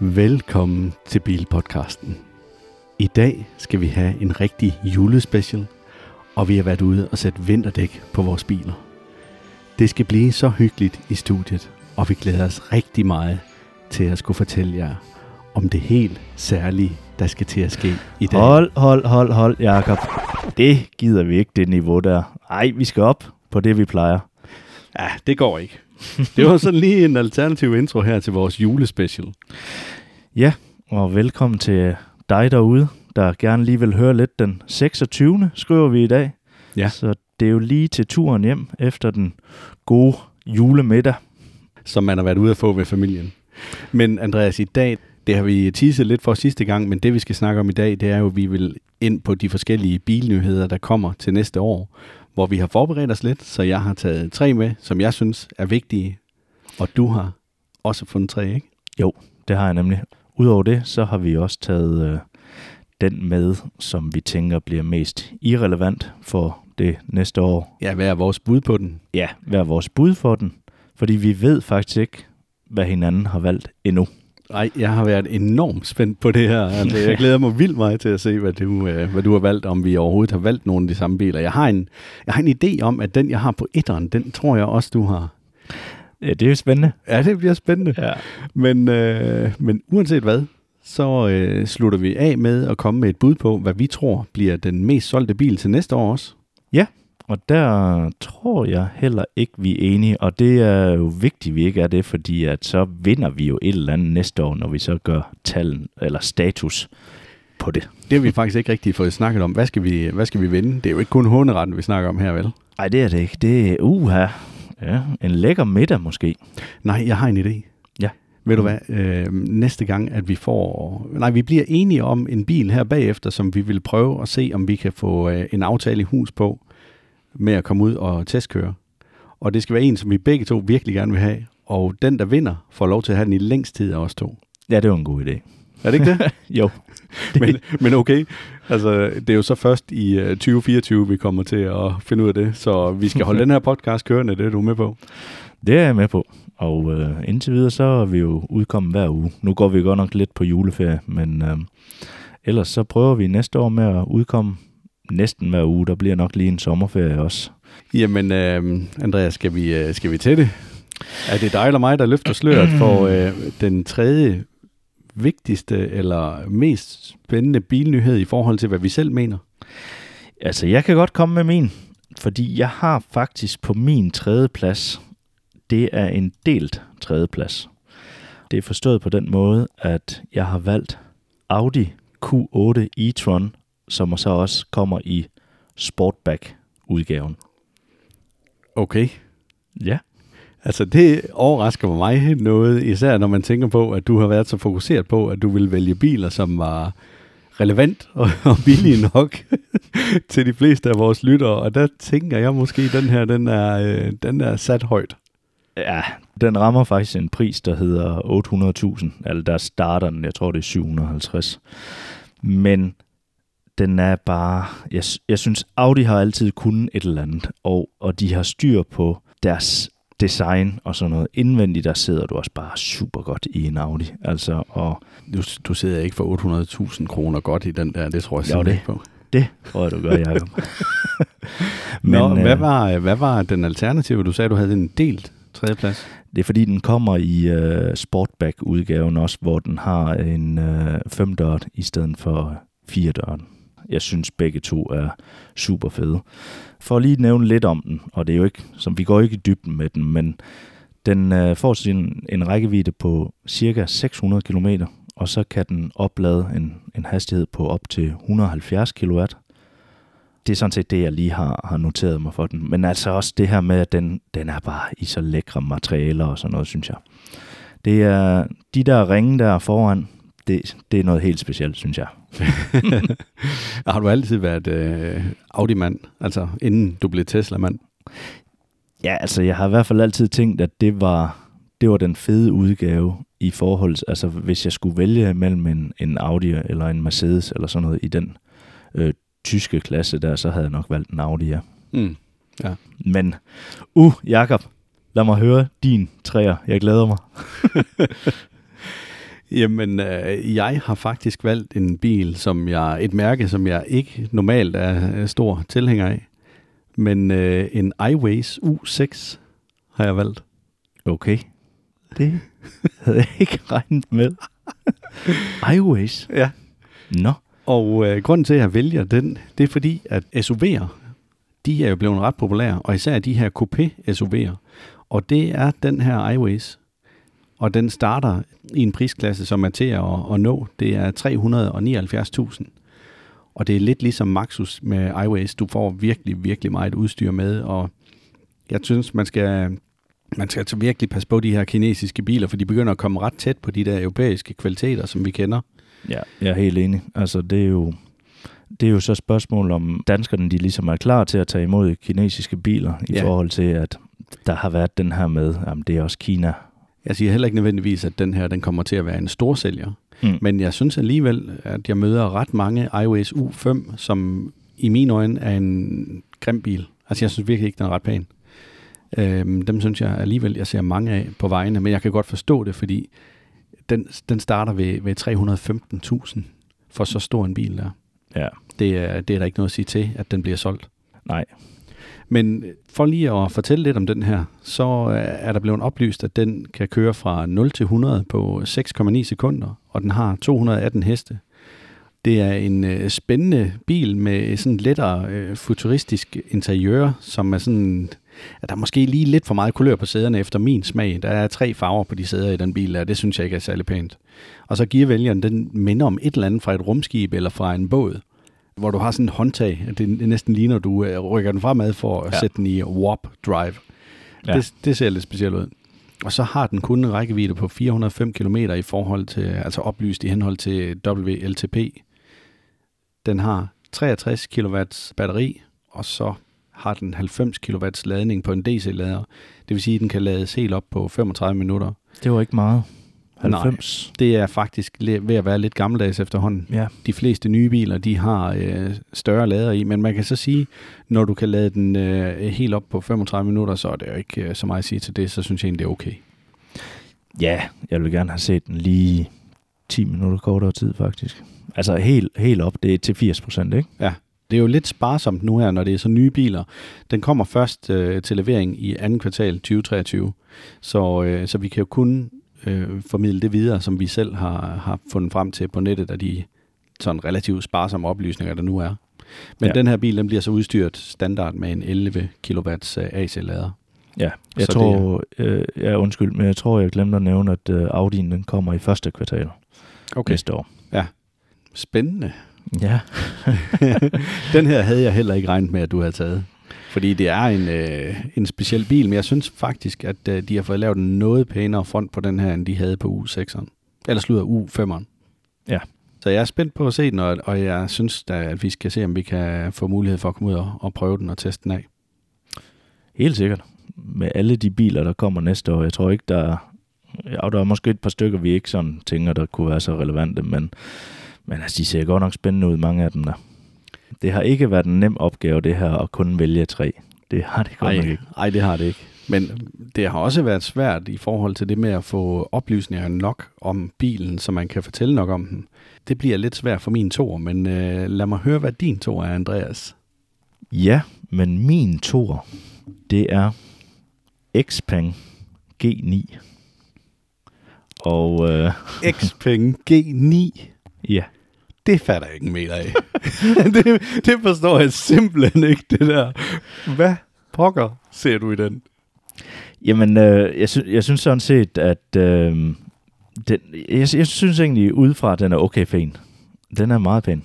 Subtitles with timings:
[0.00, 2.18] Velkommen til Bilpodcasten.
[2.98, 5.66] I dag skal vi have en rigtig julespecial,
[6.36, 8.72] og vi har været ude og sætte vinterdæk på vores biler.
[9.78, 13.40] Det skal blive så hyggeligt i studiet, og vi glæder os rigtig meget
[13.90, 14.94] til at skulle fortælle jer
[15.54, 18.40] om det helt særlige, der skal til at ske i dag.
[18.40, 19.98] Hold, hold, hold, hold, Jakob.
[20.56, 22.38] Det gider vi ikke, det niveau der.
[22.50, 24.18] Ej, vi skal op på det, vi plejer.
[24.98, 25.80] Ja, det går ikke.
[26.36, 29.26] Det var sådan lige en alternativ intro her til vores julespecial.
[30.36, 30.52] Ja,
[30.90, 31.96] og velkommen til
[32.28, 35.50] dig derude, der gerne lige vil høre lidt den 26.
[35.54, 36.30] skriver vi i dag.
[36.76, 36.88] Ja.
[36.88, 39.34] Så det er jo lige til turen hjem efter den
[39.86, 40.16] gode
[40.46, 41.14] julemiddag.
[41.84, 43.32] som man har været ude at få ved familien.
[43.92, 47.18] Men Andreas, i dag, det har vi teaset lidt for sidste gang, men det vi
[47.18, 49.98] skal snakke om i dag, det er jo, at vi vil ind på de forskellige
[49.98, 51.98] bilnyheder, der kommer til næste år,
[52.38, 55.48] hvor vi har forberedt os lidt, så jeg har taget tre med, som jeg synes
[55.58, 56.18] er vigtige,
[56.78, 57.32] og du har
[57.82, 58.70] også fundet tre, ikke?
[59.00, 59.12] Jo,
[59.48, 60.02] det har jeg nemlig.
[60.36, 62.18] Udover det, så har vi også taget øh,
[63.00, 67.78] den med, som vi tænker bliver mest irrelevant for det næste år.
[67.80, 69.00] Ja, hvad er vores bud på den?
[69.14, 70.54] Ja, hvad er vores bud for den?
[70.96, 72.26] Fordi vi ved faktisk ikke,
[72.70, 74.06] hvad hinanden har valgt endnu.
[74.50, 76.62] Nej, jeg har været enormt spændt på det her.
[76.62, 79.38] Altså, jeg glæder mig vildt meget til at se, hvad du, øh, hvad du har
[79.38, 81.40] valgt, om vi overhovedet har valgt nogle af de samme biler.
[81.40, 81.88] Jeg har en,
[82.26, 84.90] jeg har en idé om, at den, jeg har på etteren, den tror jeg også,
[84.92, 85.28] du har.
[86.22, 86.92] Ja, det er jo spændende.
[87.08, 87.94] Ja, det bliver spændende.
[87.98, 88.12] Ja.
[88.54, 90.42] Men, øh, men uanset hvad,
[90.84, 94.26] så øh, slutter vi af med at komme med et bud på, hvad vi tror
[94.32, 96.34] bliver den mest solgte bil til næste år også.
[97.28, 101.64] Og der tror jeg heller ikke, vi er enige, og det er jo vigtigt, vi
[101.64, 104.68] ikke er det, fordi at så vinder vi jo et eller andet næste år, når
[104.68, 106.88] vi så gør tallen eller status
[107.58, 107.88] på det.
[108.10, 109.50] Det har vi faktisk ikke rigtig fået snakket om.
[109.50, 110.74] Hvad skal vi, hvad skal vi vinde?
[110.74, 112.50] Det er jo ikke kun hunderetten, vi snakker om her, vel?
[112.78, 113.36] Nej, det er det ikke.
[113.42, 114.26] Det er uha.
[114.82, 116.34] Ja, en lækker middag måske.
[116.82, 117.62] Nej, jeg har en idé.
[118.02, 118.08] Ja.
[118.44, 121.06] Ved du hvad, øh, næste gang, at vi får...
[121.12, 124.50] Nej, vi bliver enige om en bil her bagefter, som vi vil prøve at se,
[124.54, 126.60] om vi kan få øh, en aftale i hus på,
[127.34, 128.74] med at komme ud og testkøre.
[129.40, 131.46] Og det skal være en, som vi begge to virkelig gerne vil have.
[131.66, 134.14] Og den, der vinder, får lov til at have den i længst tid af os
[134.14, 134.36] to.
[134.70, 135.40] Ja, det var en god idé.
[135.84, 136.34] Er det ikke det?
[136.60, 136.70] Jo.
[137.40, 138.26] men, men okay,
[138.68, 142.28] altså det er jo så først i uh, 2024, vi kommer til at finde ud
[142.28, 142.56] af det.
[142.56, 144.96] Så vi skal holde den her podcast kørende, det er du med på.
[145.66, 146.26] Det er jeg med på.
[146.56, 149.32] Og øh, indtil videre, så er vi jo udkommet hver uge.
[149.42, 151.56] Nu går vi godt nok lidt på juleferie, men øh,
[152.44, 154.56] ellers så prøver vi næste år med at udkomme
[155.10, 155.86] næsten hver uge.
[155.86, 157.50] Der bliver nok lige en sommerferie også.
[157.94, 160.50] Jamen, øh, Andreas, skal vi, øh, skal vi til det?
[161.28, 164.44] Er det dig eller mig, der løfter sløret for øh, den tredje
[165.14, 169.38] vigtigste eller mest spændende bilnyhed i forhold til, hvad vi selv mener?
[170.40, 171.70] Altså, jeg kan godt komme med min,
[172.20, 175.00] fordi jeg har faktisk på min tredje plads,
[175.70, 177.68] det er en delt tredje plads.
[178.50, 180.98] Det er forstået på den måde, at jeg har valgt
[181.48, 181.92] Audi
[182.26, 183.57] Q8 e-tron,
[183.88, 185.26] som så også kommer i
[185.76, 187.36] Sportback-udgaven.
[188.76, 189.08] Okay.
[189.84, 189.98] Ja.
[190.64, 194.56] Altså, det overrasker mig noget, især når man tænker på, at du har været så
[194.56, 196.92] fokuseret på, at du vil vælge biler, som var
[197.60, 199.36] relevant og, og billige nok
[200.30, 201.54] til de fleste af vores lyttere.
[201.54, 205.16] Og der tænker jeg måske, at den her, den er, øh, den er sat højt.
[205.76, 206.02] Ja,
[206.40, 208.18] den rammer faktisk en pris, der hedder
[209.00, 209.28] 800.000.
[209.28, 211.60] Altså, der starter den, jeg tror det er 750.
[212.42, 212.94] Men
[213.78, 214.64] den er bare...
[214.90, 218.82] Jeg, jeg synes, Audi har altid kunnet et eller andet, og, og de har styr
[218.90, 219.90] på deres
[220.20, 221.28] design og sådan noget.
[221.34, 224.12] Indvendigt, der sidder du også bare super godt i en Audi.
[224.24, 225.02] Altså, og
[225.34, 228.62] Du, du sidder ikke for 800.000 kroner godt i den der, det tror jeg Jo,
[228.62, 229.02] det- ikke på.
[229.32, 230.48] det tror jeg, du gør, Jacob.
[232.02, 234.22] Men, Nå, øh, hvad, var, hvad var den alternative?
[234.24, 236.06] Du sagde, du havde en delt tredjeplads.
[236.30, 241.66] Det er fordi, den kommer i uh, Sportback-udgaven også, hvor den har en uh, femdørt
[241.74, 242.56] i stedet for
[242.88, 243.40] fire døren.
[243.88, 245.08] Jeg synes, begge to er
[245.56, 246.20] super fede.
[246.80, 249.20] For lige at nævne lidt om den, og det er jo ikke, som vi går
[249.20, 250.40] ikke i dybden med den, men
[251.06, 254.66] den øh, får sin, en rækkevidde på cirka 600 km,
[255.16, 259.24] og så kan den oplade en, en hastighed på op til 170 kW.
[260.46, 262.70] Det er sådan set det, jeg lige har, har noteret mig for den.
[262.70, 266.24] Men altså også det her med, at den, den er bare i så lækre materialer
[266.24, 266.96] og sådan noget, synes jeg.
[267.84, 270.08] Det er de der ringe der foran,
[270.46, 272.06] det, det er noget helt specielt, synes jeg.
[273.86, 277.78] Har du altid været øh, Audi-mand, altså inden du blev Tesla-mand?
[279.04, 281.48] Ja, altså jeg har i hvert fald altid tænkt, at det var,
[281.80, 285.92] det var den fede udgave i forhold til, altså hvis jeg skulle vælge mellem en,
[285.98, 288.36] en Audi eller en Mercedes eller sådan noget i den
[288.94, 289.14] øh,
[289.44, 291.60] tyske klasse der, så havde jeg nok valgt en Audi, ja.
[291.92, 292.16] Mm.
[292.98, 293.34] Men,
[293.94, 294.62] uh, Jakob,
[295.14, 296.56] lad mig høre din træer.
[296.66, 297.18] Jeg glæder mig.
[299.50, 304.28] Jamen, øh, jeg har faktisk valgt en bil, som jeg et mærke, som jeg ikke
[304.32, 306.28] normalt er stor tilhænger af.
[306.96, 309.38] Men øh, en iWays U6
[309.92, 310.44] har jeg valgt.
[311.04, 311.38] Okay.
[312.16, 312.40] Det
[313.00, 314.34] havde jeg ikke regnet med.
[315.76, 316.28] iWays?
[316.34, 316.50] Ja.
[317.10, 317.32] Nå.
[317.66, 320.86] Og øh, grunden til, at jeg vælger den, det er fordi, at SUV'er,
[321.66, 324.56] de er jo blevet ret populære, og især de her coupé SUV'er.
[325.10, 326.78] Og det er den her iWays.
[327.58, 328.42] Og den starter
[328.74, 330.66] i en prisklasse, som er til at, at nå.
[330.78, 331.10] Det er
[332.60, 332.64] 379.000.
[333.54, 335.54] Og det er lidt ligesom Maxus med iWays.
[335.54, 337.90] Du får virkelig, virkelig meget udstyr med, og
[338.70, 339.78] jeg synes, man skal,
[340.36, 343.20] man skal altså virkelig passe på de her kinesiske biler, for de begynder at komme
[343.20, 345.60] ret tæt på de der europæiske kvaliteter, som vi kender.
[346.08, 347.02] Ja, jeg er helt enig.
[347.14, 347.92] Altså, det er jo,
[348.80, 351.64] det er jo så et spørgsmål om danskerne, de ligesom er klar til at tage
[351.64, 353.24] imod kinesiske biler, i Ja.
[353.24, 353.98] forhold til, at
[354.46, 356.52] der har været den her med, at det er også Kina.
[357.04, 359.54] Jeg siger heller ikke nødvendigvis, at den her den kommer til at være en stor
[359.54, 359.92] sælger.
[360.22, 360.38] Mm.
[360.40, 365.40] Men jeg synes alligevel, at jeg møder ret mange iWays U5, som i mine øjne
[365.40, 366.86] er en grim bil.
[367.10, 368.26] Altså jeg synes virkelig ikke, den er ret pæn.
[369.18, 372.26] Øhm, dem synes jeg alligevel, jeg ser mange af på vejene, men jeg kan godt
[372.26, 373.08] forstå det, fordi
[373.88, 375.20] den, den starter ved, ved
[376.36, 376.40] 315.000
[376.90, 377.90] for så stor en bil der.
[378.36, 378.48] Ja,
[378.78, 380.88] Det er, det er der ikke noget at sige til, at den bliver solgt.
[381.24, 381.44] nej.
[382.28, 386.24] Men for lige at fortælle lidt om den her, så øh, er der blevet oplyst,
[386.24, 391.02] at den kan køre fra 0 til 100 på 6,9 sekunder, og den har 218
[391.02, 391.38] heste.
[392.24, 398.10] Det er en øh, spændende bil med sådan lettere øh, futuristisk interiør, som er sådan...
[398.62, 401.18] At der er måske lige lidt for meget kulør på sæderne efter min smag.
[401.22, 403.56] Der er tre farver på de sæder i den bil, og det synes jeg ikke
[403.56, 404.18] er særlig pænt.
[404.66, 407.88] Og så gearvælgeren, den minder om et eller andet fra et rumskib eller fra en
[407.88, 408.20] båd
[408.78, 409.84] hvor du har sådan en håndtag.
[409.88, 412.40] at Det næsten ligner, du øh, rykker den fremad for at Ja.
[412.40, 413.74] sætte den i warp drive.
[414.46, 414.56] Ja.
[414.56, 415.66] Det, det ser lidt specielt ud.
[416.24, 420.24] Og så har den kun en rækkevidde på 405 km i forhold til, altså oplyst
[420.24, 421.76] i henhold til WLTP.
[423.26, 424.82] Den har 63 kW
[425.16, 425.60] batteri,
[425.90, 426.34] og så
[426.70, 429.18] har den 90 kW ladning på en DC-lader.
[429.68, 431.92] Det vil sige, at den kan lades helt op på 35 minutter.
[432.24, 432.82] Det var ikke meget.
[433.42, 433.60] Nej.
[433.60, 434.12] 90.
[434.18, 436.66] Det er faktisk ved at være lidt gammeldags efterhånden.
[436.72, 436.86] Ja.
[437.06, 440.66] de fleste nye biler, de har øh, større lader i, men man kan så sige,
[441.08, 444.14] når du kan lade den øh, helt op på 35 minutter, så er det jo
[444.14, 446.12] ikke øh, så meget at sige til det, så synes jeg egentlig, det er okay.
[447.40, 449.30] Ja, jeg vil gerne have set den lige
[449.88, 451.44] 10 minutter kortere tid, faktisk.
[451.76, 453.88] Altså helt, helt op, det er til 80 procent, ikke?
[454.50, 456.64] Det er jo lidt sparsomt nu her, når det er så nye biler.
[457.10, 460.32] Den kommer først øh, til levering i anden kvartal 2023,
[460.80, 462.30] så, øh, så vi kan jo kun
[462.66, 466.18] øh, formidle det videre, som vi selv har, har fundet frem til på nettet af
[466.18, 466.44] de
[467.00, 468.88] sådan relativt sparsomme oplysninger, der nu er.
[468.88, 468.96] Men
[469.60, 469.66] Ja.
[469.66, 469.72] ja.
[469.72, 473.70] den her bil, den bliver så udstyret standard med en 11 kW AC-lader.
[474.18, 477.70] Ja, jeg Så tror, øh, ja, undskyld, men jeg tror, jeg glemte at nævne, at
[477.70, 479.48] øh, Audi'en den kommer i første kvartal
[480.16, 480.32] okay.
[480.32, 480.66] næste år.
[481.74, 482.32] Spændende.
[482.80, 483.00] Ja,
[484.52, 486.44] Den her havde jeg heller ikke regnet med, at du havde taget.
[486.88, 490.56] Fordi det er en, øh, en speciel bil, men jeg synes faktisk, at øh, de
[490.56, 493.66] har fået lavet en noget pænere front på den her, end de havde på U6'eren.
[494.08, 495.04] Eller slutter U5'eren.
[495.68, 495.78] Ja.
[496.20, 498.70] Så jeg er spændt på at se den, og, og jeg synes da, at vi
[498.70, 501.30] skal se, om vi kan få mulighed for at komme ud og, og prøve den
[501.30, 501.86] og teste den af.
[503.14, 503.62] helt sikkert.
[503.96, 505.82] Med alle de biler, der kommer næste år.
[505.82, 506.72] Jeg tror ikke, der er...
[507.24, 509.96] Ja, der er måske et par stykker, vi ikke sådan tænker, der kunne være så
[509.96, 510.70] relevante, men,
[511.46, 513.32] men altså, de ser godt nok spændende ud, mange af dem der.
[514.22, 516.92] Det har ikke været en nem opgave, det her, at kun vælge tre.
[517.30, 518.22] Det har det godt nok Nej, ikke.
[518.36, 518.98] nej, det har det ikke.
[519.28, 523.48] Men det har også været svært i forhold til det med at få oplysninger nok
[523.60, 525.66] om bilen, så man kan fortælle nok om den.
[526.08, 529.24] Det bliver lidt svært for min tor, men øh, lad mig høre, hvad din tor
[529.24, 529.96] er, Andreas.
[530.72, 532.46] Ja, men min tor,
[533.10, 533.50] det er
[534.62, 535.16] Xpeng
[535.84, 536.36] G9.
[538.00, 538.72] Og øh,
[539.12, 540.34] Xpeng G9.
[541.08, 541.22] ja,
[541.88, 542.92] Det fatter jeg ikke en meter af.
[543.74, 546.32] det, det forstår jeg simpelthen ikke, det der.
[546.96, 547.14] Hvad
[547.52, 548.82] pokker ser du i den?
[549.84, 552.52] Jamen, øh, jeg, sy- jeg synes sådan set, at øh,
[553.48, 556.16] den, jeg, jeg synes egentlig udefra, at den er okay pæn.
[556.76, 557.44] Den er meget pæn.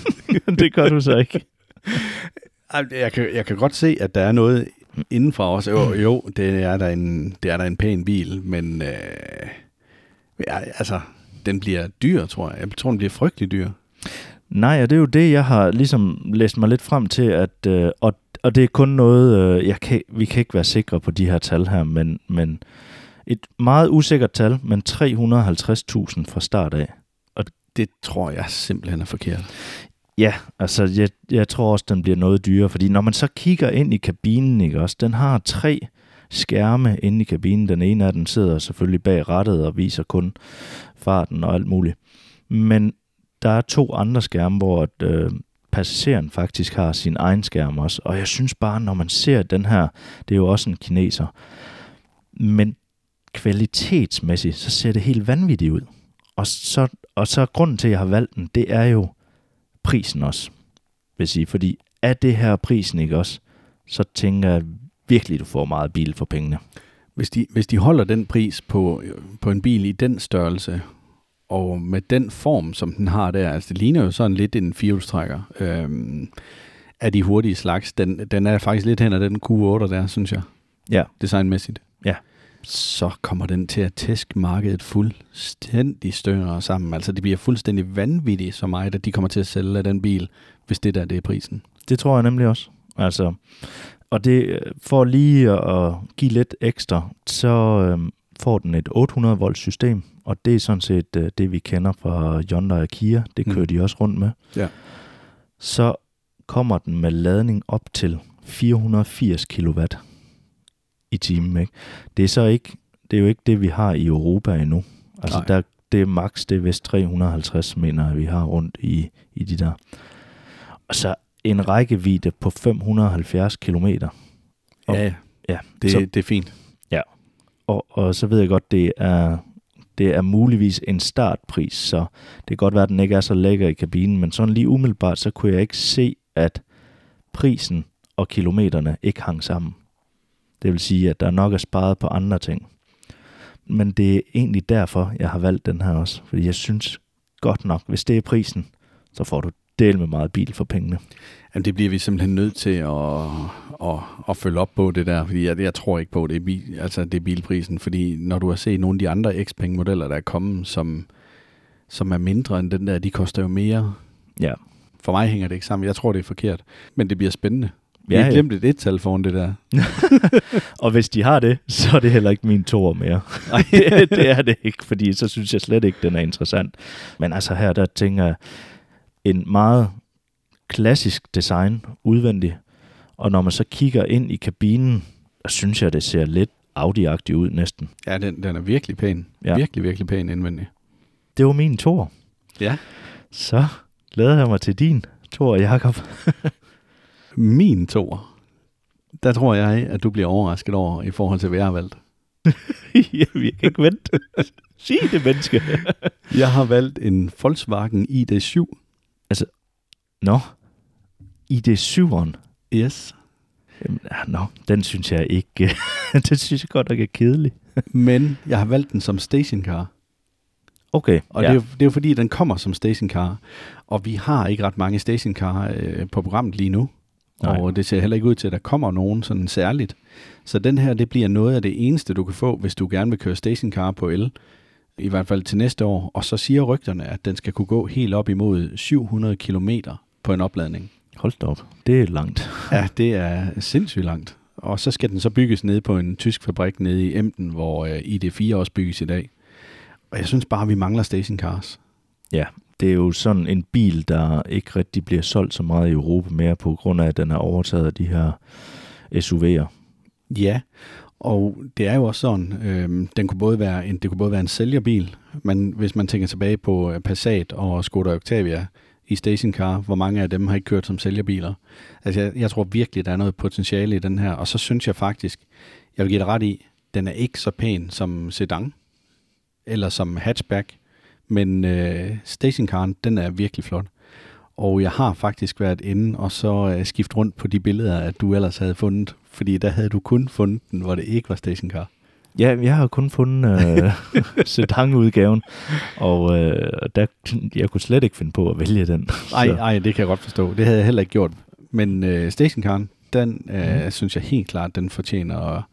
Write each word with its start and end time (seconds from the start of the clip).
det 0.58 0.74
gør 0.74 0.88
du 0.88 1.00
så 1.00 1.16
ikke. 1.16 1.44
Jeg 2.90 3.12
kan, 3.12 3.28
jeg 3.34 3.46
kan 3.46 3.56
godt 3.56 3.74
se, 3.74 3.96
at 4.00 4.14
der 4.14 4.20
er 4.20 4.32
noget 4.32 4.68
indenfor 5.10 5.56
os. 5.56 5.68
Jo, 5.68 5.94
jo 5.94 6.22
det, 6.36 6.62
er 6.62 6.76
der 6.76 6.88
en, 6.88 7.36
det 7.42 7.50
er 7.50 7.56
der 7.56 7.64
en 7.64 7.76
pæn 7.76 8.04
bil, 8.04 8.40
men 8.44 8.82
øh, 8.82 9.48
ja, 10.48 10.58
altså, 10.58 11.00
den 11.46 11.60
bliver 11.60 11.86
dyr, 12.02 12.26
tror 12.26 12.50
jeg. 12.50 12.60
Jeg 12.60 12.68
tror, 12.76 12.90
den 12.90 12.98
bliver 12.98 13.10
frygtelig 13.10 13.52
dyr. 13.52 13.70
Nej, 14.50 14.82
og 14.82 14.90
det 14.90 14.96
er 14.96 15.00
jo 15.00 15.06
det, 15.06 15.32
jeg 15.32 15.44
har 15.44 15.70
ligesom 15.70 16.30
læst 16.34 16.56
mig 16.56 16.68
lidt 16.68 16.82
frem 16.82 17.06
til, 17.06 17.22
at, 17.22 17.66
øh, 17.66 17.90
og, 18.00 18.14
og 18.42 18.54
det 18.54 18.64
er 18.64 18.68
kun 18.68 18.88
noget, 18.88 19.38
øh, 19.38 19.68
jeg 19.68 19.80
kan, 19.80 20.00
vi 20.08 20.24
kan 20.24 20.38
ikke 20.38 20.54
være 20.54 20.64
sikre 20.64 21.00
på 21.00 21.10
de 21.10 21.26
her 21.26 21.38
tal 21.38 21.66
her, 21.66 21.84
men, 21.84 22.20
men 22.28 22.62
et 23.26 23.46
meget 23.58 23.88
usikkert 23.88 24.32
tal, 24.32 24.58
men 24.62 24.82
350.000 24.88 24.94
fra 26.28 26.40
start 26.40 26.74
af. 26.74 26.92
Det 27.76 27.88
tror 28.02 28.30
jeg 28.30 28.44
simpelthen 28.48 29.00
er 29.00 29.04
forkert. 29.04 29.44
Ja, 30.18 30.34
altså 30.58 30.84
jeg, 30.84 31.08
jeg 31.30 31.48
tror 31.48 31.72
også, 31.72 31.84
den 31.88 32.02
bliver 32.02 32.16
noget 32.16 32.46
dyrere, 32.46 32.68
fordi 32.68 32.88
når 32.88 33.00
man 33.00 33.12
så 33.12 33.28
kigger 33.36 33.70
ind 33.70 33.94
i 33.94 33.96
kabinen, 33.96 34.60
ikke 34.60 34.80
også, 34.80 34.96
den 35.00 35.14
har 35.14 35.38
tre 35.38 35.80
skærme 36.32 36.98
inde 37.02 37.20
i 37.20 37.24
kabinen. 37.24 37.68
Den 37.68 37.82
ene 37.82 38.04
af 38.06 38.12
dem 38.12 38.26
sidder 38.26 38.58
selvfølgelig 38.58 39.02
bag 39.02 39.28
rattet 39.28 39.66
og 39.66 39.76
viser 39.76 40.02
kun 40.02 40.34
farten 40.96 41.44
og 41.44 41.54
alt 41.54 41.66
muligt. 41.66 41.98
Men 42.48 42.92
der 43.42 43.48
er 43.48 43.60
to 43.60 43.92
andre 43.94 44.22
skærme, 44.22 44.58
hvor 44.58 44.82
at, 44.82 45.02
øh, 45.02 45.30
passageren 45.72 46.30
faktisk 46.30 46.74
har 46.74 46.92
sin 46.92 47.16
egen 47.18 47.42
skærm 47.42 47.78
også. 47.78 48.02
Og 48.04 48.18
jeg 48.18 48.26
synes 48.26 48.54
bare, 48.54 48.80
når 48.80 48.94
man 48.94 49.08
ser 49.08 49.42
den 49.42 49.66
her, 49.66 49.88
det 50.28 50.34
er 50.34 50.36
jo 50.36 50.46
også 50.46 50.70
en 50.70 50.76
kineser, 50.76 51.26
men 52.32 52.76
kvalitetsmæssigt, 53.32 54.56
så 54.56 54.70
ser 54.70 54.92
det 54.92 55.02
helt 55.02 55.26
vanvittigt 55.26 55.72
ud. 55.72 55.80
Og 56.36 56.46
så, 56.46 56.88
og 57.14 57.28
så 57.28 57.46
grunden 57.46 57.76
til, 57.76 57.88
at 57.88 57.90
jeg 57.90 57.98
har 57.98 58.06
valgt 58.06 58.34
den, 58.34 58.50
det 58.54 58.74
er 58.74 58.84
jo 58.84 59.08
prisen 59.82 60.22
også, 60.22 60.50
vil 61.18 61.28
sige. 61.28 61.46
Fordi 61.46 61.78
er 62.02 62.12
det 62.12 62.36
her 62.36 62.56
prisen 62.56 62.98
ikke 62.98 63.18
også, 63.18 63.40
så 63.86 64.04
tænker 64.14 64.50
jeg 64.50 64.62
virkelig, 65.12 65.40
du 65.40 65.44
får 65.44 65.64
meget 65.64 65.92
bil 65.92 66.14
for 66.14 66.24
pengene. 66.24 66.58
Hvis 67.14 67.30
de, 67.30 67.46
hvis 67.50 67.66
de 67.66 67.78
holder 67.78 68.04
den 68.04 68.26
pris 68.26 68.60
på, 68.60 69.02
på 69.40 69.50
en 69.50 69.62
bil 69.62 69.84
i 69.84 69.92
den 69.92 70.18
størrelse, 70.18 70.82
og 71.48 71.80
med 71.80 72.00
den 72.00 72.30
form, 72.30 72.74
som 72.74 72.92
den 72.92 73.08
har 73.08 73.30
der, 73.30 73.50
altså 73.50 73.68
det 73.68 73.78
ligner 73.78 74.04
jo 74.04 74.10
sådan 74.10 74.36
lidt 74.36 74.56
en 74.56 74.74
firehjulstrækker 74.74 75.40
øhm, 75.60 76.28
af 77.00 77.12
de 77.12 77.22
hurtige 77.22 77.54
slags. 77.54 77.92
Den, 77.92 78.18
den 78.30 78.46
er 78.46 78.58
faktisk 78.58 78.86
lidt 78.86 79.00
hen 79.00 79.12
af 79.12 79.20
den 79.20 79.36
Q8 79.46 79.86
der, 79.86 80.06
synes 80.06 80.32
jeg. 80.32 80.42
Ja. 80.90 81.04
Designmæssigt. 81.20 81.82
Ja. 82.04 82.14
Så 82.62 83.10
kommer 83.22 83.46
den 83.46 83.66
til 83.66 83.80
at 83.80 83.94
tæske 83.94 84.38
markedet 84.38 84.82
fuldstændig 84.82 86.14
større 86.14 86.62
sammen. 86.62 86.94
Altså 86.94 87.12
det 87.12 87.22
bliver 87.22 87.36
fuldstændig 87.36 87.96
vanvittigt 87.96 88.54
så 88.54 88.66
meget, 88.66 88.94
at 88.94 89.04
de 89.04 89.12
kommer 89.12 89.28
til 89.28 89.40
at 89.40 89.46
sælge 89.46 89.78
af 89.78 89.84
den 89.84 90.02
bil, 90.02 90.28
hvis 90.66 90.78
det 90.78 90.94
der 90.94 91.04
det 91.04 91.16
er 91.16 91.20
prisen. 91.20 91.62
Det 91.88 91.98
tror 91.98 92.16
jeg 92.16 92.22
nemlig 92.22 92.46
også. 92.46 92.70
Altså, 92.96 93.34
og 94.12 94.24
det 94.24 94.60
for 94.78 95.04
lige 95.04 95.50
at 95.50 95.94
give 96.16 96.30
lidt 96.30 96.54
ekstra, 96.60 97.08
så 97.26 97.48
øhm, 97.48 98.12
får 98.40 98.58
den 98.58 98.74
et 98.74 98.88
800 98.90 99.38
volt 99.38 99.56
system, 99.58 100.02
og 100.24 100.44
det 100.44 100.54
er 100.54 100.58
sådan 100.58 100.80
set 100.80 101.16
øh, 101.16 101.30
det, 101.38 101.52
vi 101.52 101.58
kender 101.58 101.92
fra 101.92 102.40
Hyundai 102.40 102.82
og 102.82 102.88
Kia. 102.88 103.24
Det 103.36 103.46
kører 103.46 103.60
mm. 103.60 103.66
de 103.66 103.82
også 103.82 103.96
rundt 104.00 104.18
med. 104.18 104.30
Ja. 104.56 104.68
Så 105.58 105.94
kommer 106.46 106.78
den 106.78 107.00
med 107.00 107.10
ladning 107.10 107.62
op 107.68 107.82
til 107.92 108.18
480 108.44 109.44
kW 109.44 109.82
i 111.10 111.16
timen. 111.16 111.56
Ikke? 111.56 111.72
Det 112.16 112.24
er 112.24 112.28
så 112.28 112.44
ikke, 112.44 112.76
det 113.10 113.16
er 113.16 113.20
jo 113.20 113.26
ikke 113.26 113.42
det, 113.46 113.60
vi 113.60 113.68
har 113.68 113.92
i 113.92 114.06
Europa 114.06 114.54
endnu. 114.54 114.84
Altså 115.22 115.38
Nej. 115.38 115.46
der, 115.46 115.62
det 115.92 116.00
er 116.00 116.06
max, 116.06 116.46
det 116.46 116.56
er 116.56 116.60
vist 116.60 116.84
350, 116.84 117.76
mener 117.76 118.08
jeg, 118.08 118.16
vi 118.16 118.24
har 118.24 118.44
rundt 118.44 118.76
i, 118.80 119.10
i 119.34 119.44
de 119.44 119.56
der. 119.56 119.72
Og 120.88 120.94
så 120.94 121.14
en 121.44 121.68
rækkevidde 121.68 122.30
på 122.30 122.50
570 122.50 123.56
km. 123.56 123.86
Og- 124.86 124.94
Ja, 124.94 125.14
Ja, 125.48 125.58
det, 125.82 125.90
så, 125.90 125.98
det 126.00 126.16
er 126.16 126.22
fint. 126.22 126.54
og, 127.66 127.86
og 127.90 128.14
så 128.14 128.26
ved 128.26 128.38
jeg 128.40 128.48
godt, 128.48 128.70
det 128.70 128.92
er, 128.96 129.36
det 129.98 130.14
er 130.14 130.20
muligvis 130.22 130.80
en 130.88 131.00
startpris, 131.00 131.72
så 131.74 131.98
det 132.38 132.46
kan 132.48 132.56
godt 132.56 132.74
være, 132.74 132.82
at 132.82 132.88
den 132.88 133.00
ikke 133.00 133.14
er 133.14 133.20
så 133.20 133.34
lækker 133.34 133.68
i 133.68 133.72
kabinen, 133.72 134.18
men 134.20 134.32
sådan 134.32 134.54
lige 134.54 134.68
umiddelbart, 134.68 135.18
så 135.18 135.30
kunne 135.30 135.52
jeg 135.52 135.60
ikke 135.60 135.76
se, 135.76 136.16
at 136.36 136.62
prisen 137.32 137.84
og 138.16 138.28
kilometerne 138.28 138.96
ikke 139.02 139.22
hang 139.22 139.44
sammen. 139.44 139.74
Det 140.62 140.72
vil 140.72 140.80
sige, 140.80 141.10
at 141.10 141.20
der 141.20 141.30
nok 141.30 141.52
er 141.52 141.58
sparet 141.58 141.98
på 141.98 142.06
andre 142.06 142.38
ting. 142.38 142.66
Men 143.66 143.90
det 143.90 144.16
er 144.16 144.20
egentlig 144.34 144.68
derfor, 144.68 145.12
jeg 145.20 145.30
har 145.30 145.38
valgt 145.38 145.66
den 145.66 145.80
her 145.82 145.92
også, 145.92 146.22
fordi 146.24 146.46
jeg 146.46 146.54
synes 146.54 146.98
godt 147.40 147.64
nok, 147.64 147.82
hvis 147.86 148.04
det 148.04 148.16
er 148.16 148.20
prisen, 148.20 148.66
så 149.12 149.24
får 149.24 149.40
du 149.40 149.50
del 149.84 149.98
med 149.98 150.06
meget 150.06 150.32
bil 150.32 150.54
for 150.54 150.64
pengene. 150.64 150.98
Jamen, 151.54 151.64
det 151.64 151.74
bliver 151.74 151.90
vi 151.90 151.98
simpelthen 151.98 152.34
nødt 152.34 152.54
til 152.56 152.70
at, 152.70 153.24
at, 153.84 153.98
at 154.28 154.36
følge 154.36 154.60
op 154.60 154.70
på 154.76 154.90
det 154.90 155.06
der, 155.06 155.26
fordi 155.26 155.46
jeg, 155.46 155.60
jeg 155.60 155.74
tror 155.74 155.98
ikke 155.98 156.12
på, 156.12 156.24
at 156.24 156.30
det 156.30 156.36
er, 156.36 156.40
bil, 156.40 156.62
altså, 156.80 157.04
det 157.04 157.14
er 157.14 157.20
bilprisen, 157.20 157.78
fordi 157.78 158.16
når 158.16 158.38
du 158.38 158.48
har 158.48 158.56
set 158.56 158.80
nogle 158.80 158.96
af 158.96 158.98
de 158.98 159.08
andre 159.08 159.44
Xpeng-modeller, 159.44 160.08
der 160.08 160.16
er 160.16 160.20
kommet, 160.20 160.66
som, 160.66 161.06
som 161.88 162.12
er 162.12 162.18
mindre 162.18 162.60
end 162.60 162.70
den 162.70 162.86
der, 162.86 162.98
de 162.98 163.10
koster 163.10 163.42
jo 163.42 163.48
mere. 163.48 163.94
Ja, 164.40 164.52
For 165.04 165.12
mig 165.12 165.28
hænger 165.28 165.48
det 165.48 165.54
ikke 165.54 165.66
sammen. 165.66 165.86
Jeg 165.86 165.96
tror, 165.96 166.12
det 166.12 166.18
er 166.18 166.22
forkert. 166.22 166.62
Men 166.94 167.10
det 167.10 167.18
bliver 167.18 167.30
spændende. 167.30 167.68
Vi 168.08 168.14
Ja, 168.14 168.22
har 168.22 168.30
glemt 168.30 168.52
et 168.52 168.64
et-tal 168.64 168.98
foran 168.98 169.24
det 169.24 169.34
der. 169.34 169.52
Og 170.84 170.90
hvis 170.90 171.08
de 171.08 171.22
har 171.22 171.40
det, 171.40 171.58
så 171.68 171.96
er 171.96 172.00
det 172.00 172.10
heller 172.10 172.30
ikke 172.30 172.46
min 172.46 172.64
toer 172.64 172.92
mere. 172.94 173.20
Nej, 173.50 173.64
det, 173.70 174.10
det 174.18 174.30
er 174.30 174.42
det 174.42 174.56
ikke, 174.62 174.84
fordi 174.84 175.12
så 175.12 175.28
synes 175.28 175.52
jeg 175.52 175.60
slet 175.60 175.84
ikke, 175.84 175.98
den 176.02 176.16
er 176.16 176.20
interessant. 176.20 176.74
Men 177.18 177.32
altså 177.32 177.54
her, 177.54 177.72
der 177.72 177.86
tænker 177.86 178.24
jeg, 178.24 178.34
en 179.24 179.44
meget 179.46 179.90
klassisk 180.68 181.34
design 181.34 181.84
udvendigt, 182.04 182.54
og 183.16 183.30
når 183.30 183.42
man 183.42 183.52
så 183.52 183.64
kigger 183.70 184.04
ind 184.04 184.32
i 184.32 184.36
kabinen, 184.36 185.04
der 185.42 185.48
synes 185.48 185.82
jeg, 185.82 185.92
det 185.92 186.02
ser 186.02 186.24
lidt 186.24 186.50
Audi-agtigt 186.78 187.34
ud 187.34 187.50
næsten. 187.50 187.90
Ja, 188.06 188.18
den, 188.18 188.42
den 188.42 188.56
er 188.56 188.60
virkelig 188.60 188.96
pæn. 188.96 189.26
Ja. 189.44 189.56
Virkelig, 189.56 189.84
virkelig 189.84 190.06
pæn 190.06 190.28
indvendig. 190.28 190.66
Det 191.36 191.46
var 191.46 191.52
min 191.52 191.76
toer. 191.76 192.06
Ja. 192.60 192.76
Så 193.30 193.66
glæder 194.14 194.38
jeg 194.38 194.48
mig 194.48 194.60
til 194.60 194.74
din 194.74 195.04
toer, 195.30 195.56
Jakob. 195.56 195.96
Min 197.36 197.86
toer. 197.86 198.38
Der 199.22 199.32
tror 199.32 199.54
jeg, 199.54 199.86
at 199.86 200.02
du 200.02 200.10
bliver 200.10 200.28
overrasket 200.28 200.74
over 200.74 201.02
i 201.02 201.10
forhold 201.10 201.40
til, 201.40 201.48
hvad 201.48 201.58
jeg 201.58 201.66
har 201.66 201.72
valgt. 201.72 201.96
jeg 203.12 203.26
kan 203.32 203.52
ikke 203.62 203.82
vente. 203.82 204.18
Sig 204.76 204.96
det, 205.10 205.24
menneske. 205.24 205.62
Jeg 206.40 206.52
har 206.52 206.64
valgt 206.64 206.98
en 207.02 207.30
Volkswagen 207.42 208.06
ID7. 208.10 208.81
Nå, 210.22 210.38
ID7'eren. 211.52 212.32
Yes. 212.74 213.14
Jamen, 213.84 214.00
Nå, 214.28 214.38
den 214.68 214.82
synes 214.82 215.12
jeg 215.12 215.26
ikke, 215.30 215.76
den 216.28 216.36
synes 216.36 216.62
jeg 216.62 216.68
godt 216.68 216.88
nok 216.88 217.00
er 217.00 217.06
kedelig. 217.14 217.52
Men 217.86 218.38
jeg 218.46 218.58
har 218.58 218.64
valgt 218.64 218.92
den 218.92 219.00
som 219.00 219.18
stationcar. 219.18 219.86
Okay, 220.92 221.20
Og 221.30 221.42
ja. 221.42 221.48
det, 221.48 221.56
er, 221.56 221.60
det 221.60 221.82
er 221.82 221.86
jo 221.86 221.90
fordi, 221.90 222.14
den 222.14 222.28
kommer 222.28 222.56
som 222.56 222.74
stationcar. 222.74 223.36
Og 223.86 224.04
vi 224.04 224.14
har 224.14 224.46
ikke 224.46 224.64
ret 224.64 224.78
mange 224.78 224.98
stationcar 224.98 225.72
øh, 225.76 226.06
på 226.12 226.22
programmet 226.22 226.56
lige 226.56 226.70
nu. 226.70 226.88
Nej. 227.42 227.56
Og 227.56 227.76
det 227.76 227.86
ser 227.86 228.00
heller 228.00 228.14
ikke 228.14 228.26
ud 228.26 228.34
til, 228.34 228.46
at 228.46 228.52
der 228.52 228.58
kommer 228.58 228.90
nogen 228.90 229.22
sådan 229.22 229.48
særligt. 229.48 229.96
Så 230.44 230.58
den 230.58 230.78
her, 230.78 230.94
det 230.94 231.08
bliver 231.08 231.28
noget 231.28 231.54
af 231.54 231.62
det 231.62 231.86
eneste, 231.86 232.14
du 232.14 232.24
kan 232.24 232.34
få, 232.34 232.56
hvis 232.56 232.74
du 232.74 232.88
gerne 232.90 233.10
vil 233.10 233.18
køre 233.18 233.36
stationcar 233.36 233.90
på 233.90 234.08
el. 234.08 234.30
I 234.98 235.08
hvert 235.08 235.26
fald 235.26 235.42
til 235.42 235.58
næste 235.58 235.84
år. 235.84 236.10
Og 236.14 236.24
så 236.24 236.36
siger 236.36 236.62
rygterne, 236.62 237.04
at 237.04 237.24
den 237.24 237.36
skal 237.36 237.52
kunne 237.52 237.66
gå 237.66 237.86
helt 237.86 238.14
op 238.14 238.28
imod 238.28 238.76
700 238.76 239.36
km 239.36 239.70
på 240.22 240.32
en 240.32 240.40
opladning. 240.40 240.90
Hold 241.16 241.32
da 241.40 241.46
op, 241.46 241.64
det 241.86 242.00
er 242.00 242.06
langt. 242.06 242.50
Ja, 242.72 242.88
det 242.96 243.14
er 243.14 243.60
sindssygt 243.60 244.04
langt. 244.04 244.36
Og 244.56 244.80
så 244.80 244.90
skal 244.90 245.10
den 245.10 245.20
så 245.20 245.30
bygges 245.30 245.64
nede 245.64 245.80
på 245.80 245.98
en 245.98 246.16
tysk 246.16 246.42
fabrik 246.42 246.80
nede 246.80 247.06
i 247.06 247.16
Emden, 247.16 247.48
hvor 247.48 247.86
øh, 247.86 247.98
ID4 247.98 248.54
også 248.54 248.72
bygges 248.72 249.00
i 249.00 249.04
dag. 249.04 249.30
Og 250.10 250.18
jeg 250.18 250.26
synes 250.26 250.44
bare, 250.44 250.66
vi 250.66 250.74
mangler 250.74 251.02
stationcars. 251.02 251.80
Ja, 252.32 252.44
det 252.80 252.88
er 252.88 252.94
jo 252.94 253.12
sådan 253.12 253.46
en 253.46 253.62
bil, 253.62 254.08
der 254.08 254.42
ikke 254.48 254.70
rigtig 254.76 255.04
bliver 255.04 255.22
solgt 255.22 255.54
så 255.54 255.62
meget 255.62 255.88
i 255.88 255.92
Europa 255.92 256.30
mere, 256.30 256.56
på 256.56 256.74
grund 256.74 257.00
af, 257.00 257.06
at 257.06 257.16
den 257.16 257.30
er 257.30 257.36
overtaget 257.36 257.86
af 257.86 257.94
de 257.94 258.06
her 258.06 258.32
SUV'er. 259.14 259.66
Ja, 260.38 260.60
og 261.22 261.56
det 261.76 261.88
er 261.88 261.94
jo 261.94 262.04
også 262.04 262.20
sådan, 262.20 262.52
øh, 262.64 263.08
den 263.16 263.26
kunne 263.26 263.38
både 263.38 263.58
være 263.58 263.86
en, 263.86 263.96
det 263.96 264.10
kunne 264.10 264.18
både 264.18 264.30
være 264.30 264.40
en 264.40 264.48
sælgerbil, 264.48 265.16
men 265.42 265.74
hvis 265.76 265.96
man 265.96 266.06
tænker 266.06 266.26
tilbage 266.26 266.56
på 266.56 266.92
øh, 266.92 267.00
Passat 267.00 267.52
og 267.52 267.84
Skoda 267.84 268.14
Octavia 268.14 268.66
i 269.08 269.16
stationcar, 269.16 269.78
hvor 269.78 269.94
mange 269.94 270.22
af 270.22 270.30
dem 270.30 270.48
har 270.48 270.54
ikke 270.54 270.64
kørt 270.64 270.86
som 270.86 270.98
sælgerbiler. 270.98 271.54
Altså 272.04 272.20
jeg, 272.20 272.32
jeg 272.36 272.50
tror 272.50 272.64
virkelig, 272.64 273.06
der 273.06 273.12
er 273.12 273.16
noget 273.16 273.36
potentiale 273.36 273.96
i 273.96 273.98
den 273.98 274.18
her, 274.18 274.32
og 274.32 274.48
så 274.48 274.58
synes 274.58 274.86
jeg 274.86 274.96
faktisk, 274.96 275.40
jeg 275.96 276.04
vil 276.04 276.10
give 276.10 276.18
dig 276.18 276.26
ret 276.26 276.42
i, 276.42 276.66
den 276.94 277.08
er 277.08 277.12
ikke 277.12 277.40
så 277.40 277.50
pæn 277.50 277.90
som 277.90 278.30
sedan, 278.30 278.72
eller 279.66 279.88
som 279.88 280.16
hatchback, 280.16 280.74
men 281.28 281.64
øh, 281.64 282.16
stationcaren, 282.24 282.96
den 283.04 283.18
er 283.18 283.30
virkelig 283.30 283.64
flot. 283.64 283.86
Og 284.56 284.82
jeg 284.82 284.90
har 284.90 285.14
faktisk 285.14 285.60
været 285.60 285.80
inde 285.80 286.18
og 286.18 286.32
så 286.32 286.74
øh, 286.78 286.86
skiftet 286.86 287.16
rundt 287.16 287.36
på 287.36 287.46
de 287.46 287.60
billeder, 287.60 287.98
at 287.98 288.20
du 288.20 288.34
ellers 288.34 288.58
havde 288.58 288.74
fundet. 288.74 289.14
Fordi 289.32 289.58
der 289.58 289.68
havde 289.68 289.88
du 289.88 290.00
kun 290.00 290.28
fundet 290.28 290.60
den, 290.70 290.80
hvor 290.80 290.94
det 290.94 291.04
ikke 291.04 291.28
var 291.28 291.34
stationcar. 291.34 291.88
Ja, 292.38 292.56
jeg 292.62 292.76
har 292.76 292.86
kun 292.86 293.10
fundet 293.10 293.82
øh, 293.82 293.92
sedan-udgaven, 294.46 295.42
og 295.96 296.38
øh, 296.38 296.70
der, 296.96 297.06
jeg 297.54 297.70
kunne 297.70 297.80
slet 297.80 298.04
ikke 298.04 298.16
finde 298.16 298.32
på 298.32 298.50
at 298.50 298.58
vælge 298.60 298.86
den. 298.86 299.08
Ej, 299.34 299.46
Så- 299.46 299.52
ej, 299.54 299.78
det 299.78 299.94
kan 299.94 300.02
jeg 300.02 300.06
godt 300.06 300.20
forstå. 300.20 300.54
Det 300.54 300.64
havde 300.64 300.76
jeg 300.78 300.84
heller 300.84 301.00
ikke 301.00 301.10
gjort. 301.10 301.32
Men 301.70 302.04
øh, 302.04 302.32
stationcaren, 302.32 302.88
den 303.12 303.46
øh, 303.50 303.84
mm. 303.84 303.90
synes 303.90 304.16
jeg 304.16 304.24
helt 304.24 304.48
klart, 304.48 304.74
den 304.76 304.90
fortjener 304.90 305.68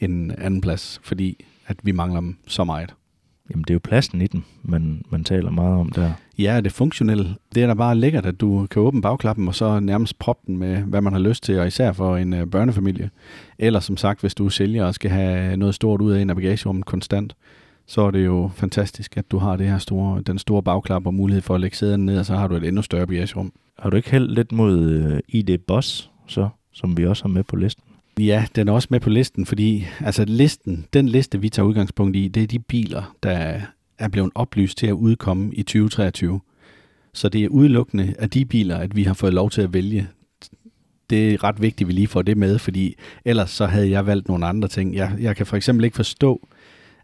en 0.00 0.30
anden 0.38 0.60
plads, 0.60 1.00
fordi 1.04 1.44
at 1.66 1.76
vi 1.82 1.92
mangler 1.92 2.20
dem 2.20 2.36
så 2.46 2.64
meget. 2.64 2.94
Jamen, 3.52 3.62
det 3.62 3.70
er 3.70 3.74
jo 3.74 3.80
pladsen 3.84 4.20
i 4.20 4.26
den, 4.26 4.44
man, 4.62 5.02
man 5.10 5.24
taler 5.24 5.50
meget 5.50 5.80
om 5.80 5.90
der. 5.90 6.12
Ja, 6.38 6.60
det 6.60 6.72
funktionelle. 6.72 7.34
Det 7.54 7.62
er 7.62 7.66
da 7.66 7.74
bare 7.74 7.94
lækkert, 7.94 8.26
at 8.26 8.40
du 8.40 8.66
kan 8.70 8.82
åbne 8.82 9.02
bagklappen 9.02 9.48
og 9.48 9.54
så 9.54 9.80
nærmest 9.80 10.18
proppe 10.18 10.42
den 10.46 10.58
med, 10.58 10.76
hvad 10.76 11.00
man 11.00 11.12
har 11.12 11.20
lyst 11.20 11.42
til, 11.42 11.58
og 11.58 11.66
især 11.66 11.92
for 11.92 12.16
en 12.16 12.32
øh, 12.32 12.46
børnefamilie. 12.46 13.10
Eller 13.58 13.80
som 13.80 13.96
sagt, 13.96 14.20
hvis 14.20 14.34
du 14.34 14.44
er 14.46 14.48
sælger 14.48 14.84
og 14.84 14.94
skal 14.94 15.10
have 15.10 15.56
noget 15.56 15.74
stort 15.74 16.00
ud 16.00 16.12
af 16.12 16.22
en 16.22 16.30
af 16.30 16.36
bagagerummet 16.36 16.84
konstant, 16.86 17.36
så 17.86 18.00
er 18.02 18.10
det 18.10 18.24
jo 18.24 18.50
fantastisk, 18.54 19.16
at 19.16 19.30
du 19.30 19.38
har 19.38 19.56
det 19.56 19.66
her 19.66 19.78
store, 19.78 20.22
den 20.22 20.38
store 20.38 20.62
bagklap 20.62 21.06
og 21.06 21.14
mulighed 21.14 21.42
for 21.42 21.54
at 21.54 21.60
lægge 21.60 21.76
sæderne 21.76 22.04
ned, 22.04 22.18
og 22.18 22.26
så 22.26 22.34
har 22.36 22.48
du 22.48 22.54
et 22.54 22.64
endnu 22.64 22.82
større 22.82 23.06
bagagerum. 23.06 23.52
Har 23.78 23.90
du 23.90 23.96
ikke 23.96 24.10
hældt 24.10 24.34
lidt 24.34 24.52
mod 24.52 24.80
øh, 24.80 25.20
ID 25.28 25.58
Boss, 25.58 26.10
så, 26.26 26.48
som 26.72 26.96
vi 26.96 27.06
også 27.06 27.24
har 27.24 27.28
med 27.28 27.42
på 27.44 27.56
listen? 27.56 27.84
Ja, 28.18 28.46
den 28.54 28.68
er 28.68 28.72
også 28.72 28.88
med 28.90 29.00
på 29.00 29.10
listen, 29.10 29.46
fordi 29.46 29.86
altså 30.00 30.24
listen, 30.24 30.86
den 30.92 31.08
liste, 31.08 31.40
vi 31.40 31.48
tager 31.48 31.66
udgangspunkt 31.66 32.16
i, 32.16 32.28
det 32.28 32.42
er 32.42 32.46
de 32.46 32.58
biler, 32.58 33.16
der 33.22 33.60
er 33.98 34.08
blevet 34.08 34.30
oplyst 34.34 34.78
til 34.78 34.86
at 34.86 34.92
udkomme 34.92 35.54
i 35.54 35.62
2023. 35.62 36.40
Så 37.14 37.28
det 37.28 37.44
er 37.44 37.48
udelukkende 37.48 38.14
af 38.18 38.30
de 38.30 38.44
biler, 38.44 38.76
at 38.76 38.96
vi 38.96 39.02
har 39.02 39.14
fået 39.14 39.34
lov 39.34 39.50
til 39.50 39.62
at 39.62 39.72
vælge. 39.72 40.08
Det 41.10 41.34
er 41.34 41.44
ret 41.44 41.62
vigtigt, 41.62 41.86
at 41.86 41.88
vi 41.88 41.92
lige 41.92 42.06
får 42.06 42.22
det 42.22 42.36
med, 42.36 42.58
fordi 42.58 42.94
ellers 43.24 43.50
så 43.50 43.66
havde 43.66 43.90
jeg 43.90 44.06
valgt 44.06 44.28
nogle 44.28 44.46
andre 44.46 44.68
ting. 44.68 44.94
Jeg, 44.94 45.16
jeg 45.20 45.36
kan 45.36 45.46
for 45.46 45.56
eksempel 45.56 45.84
ikke 45.84 45.96
forstå, 45.96 46.48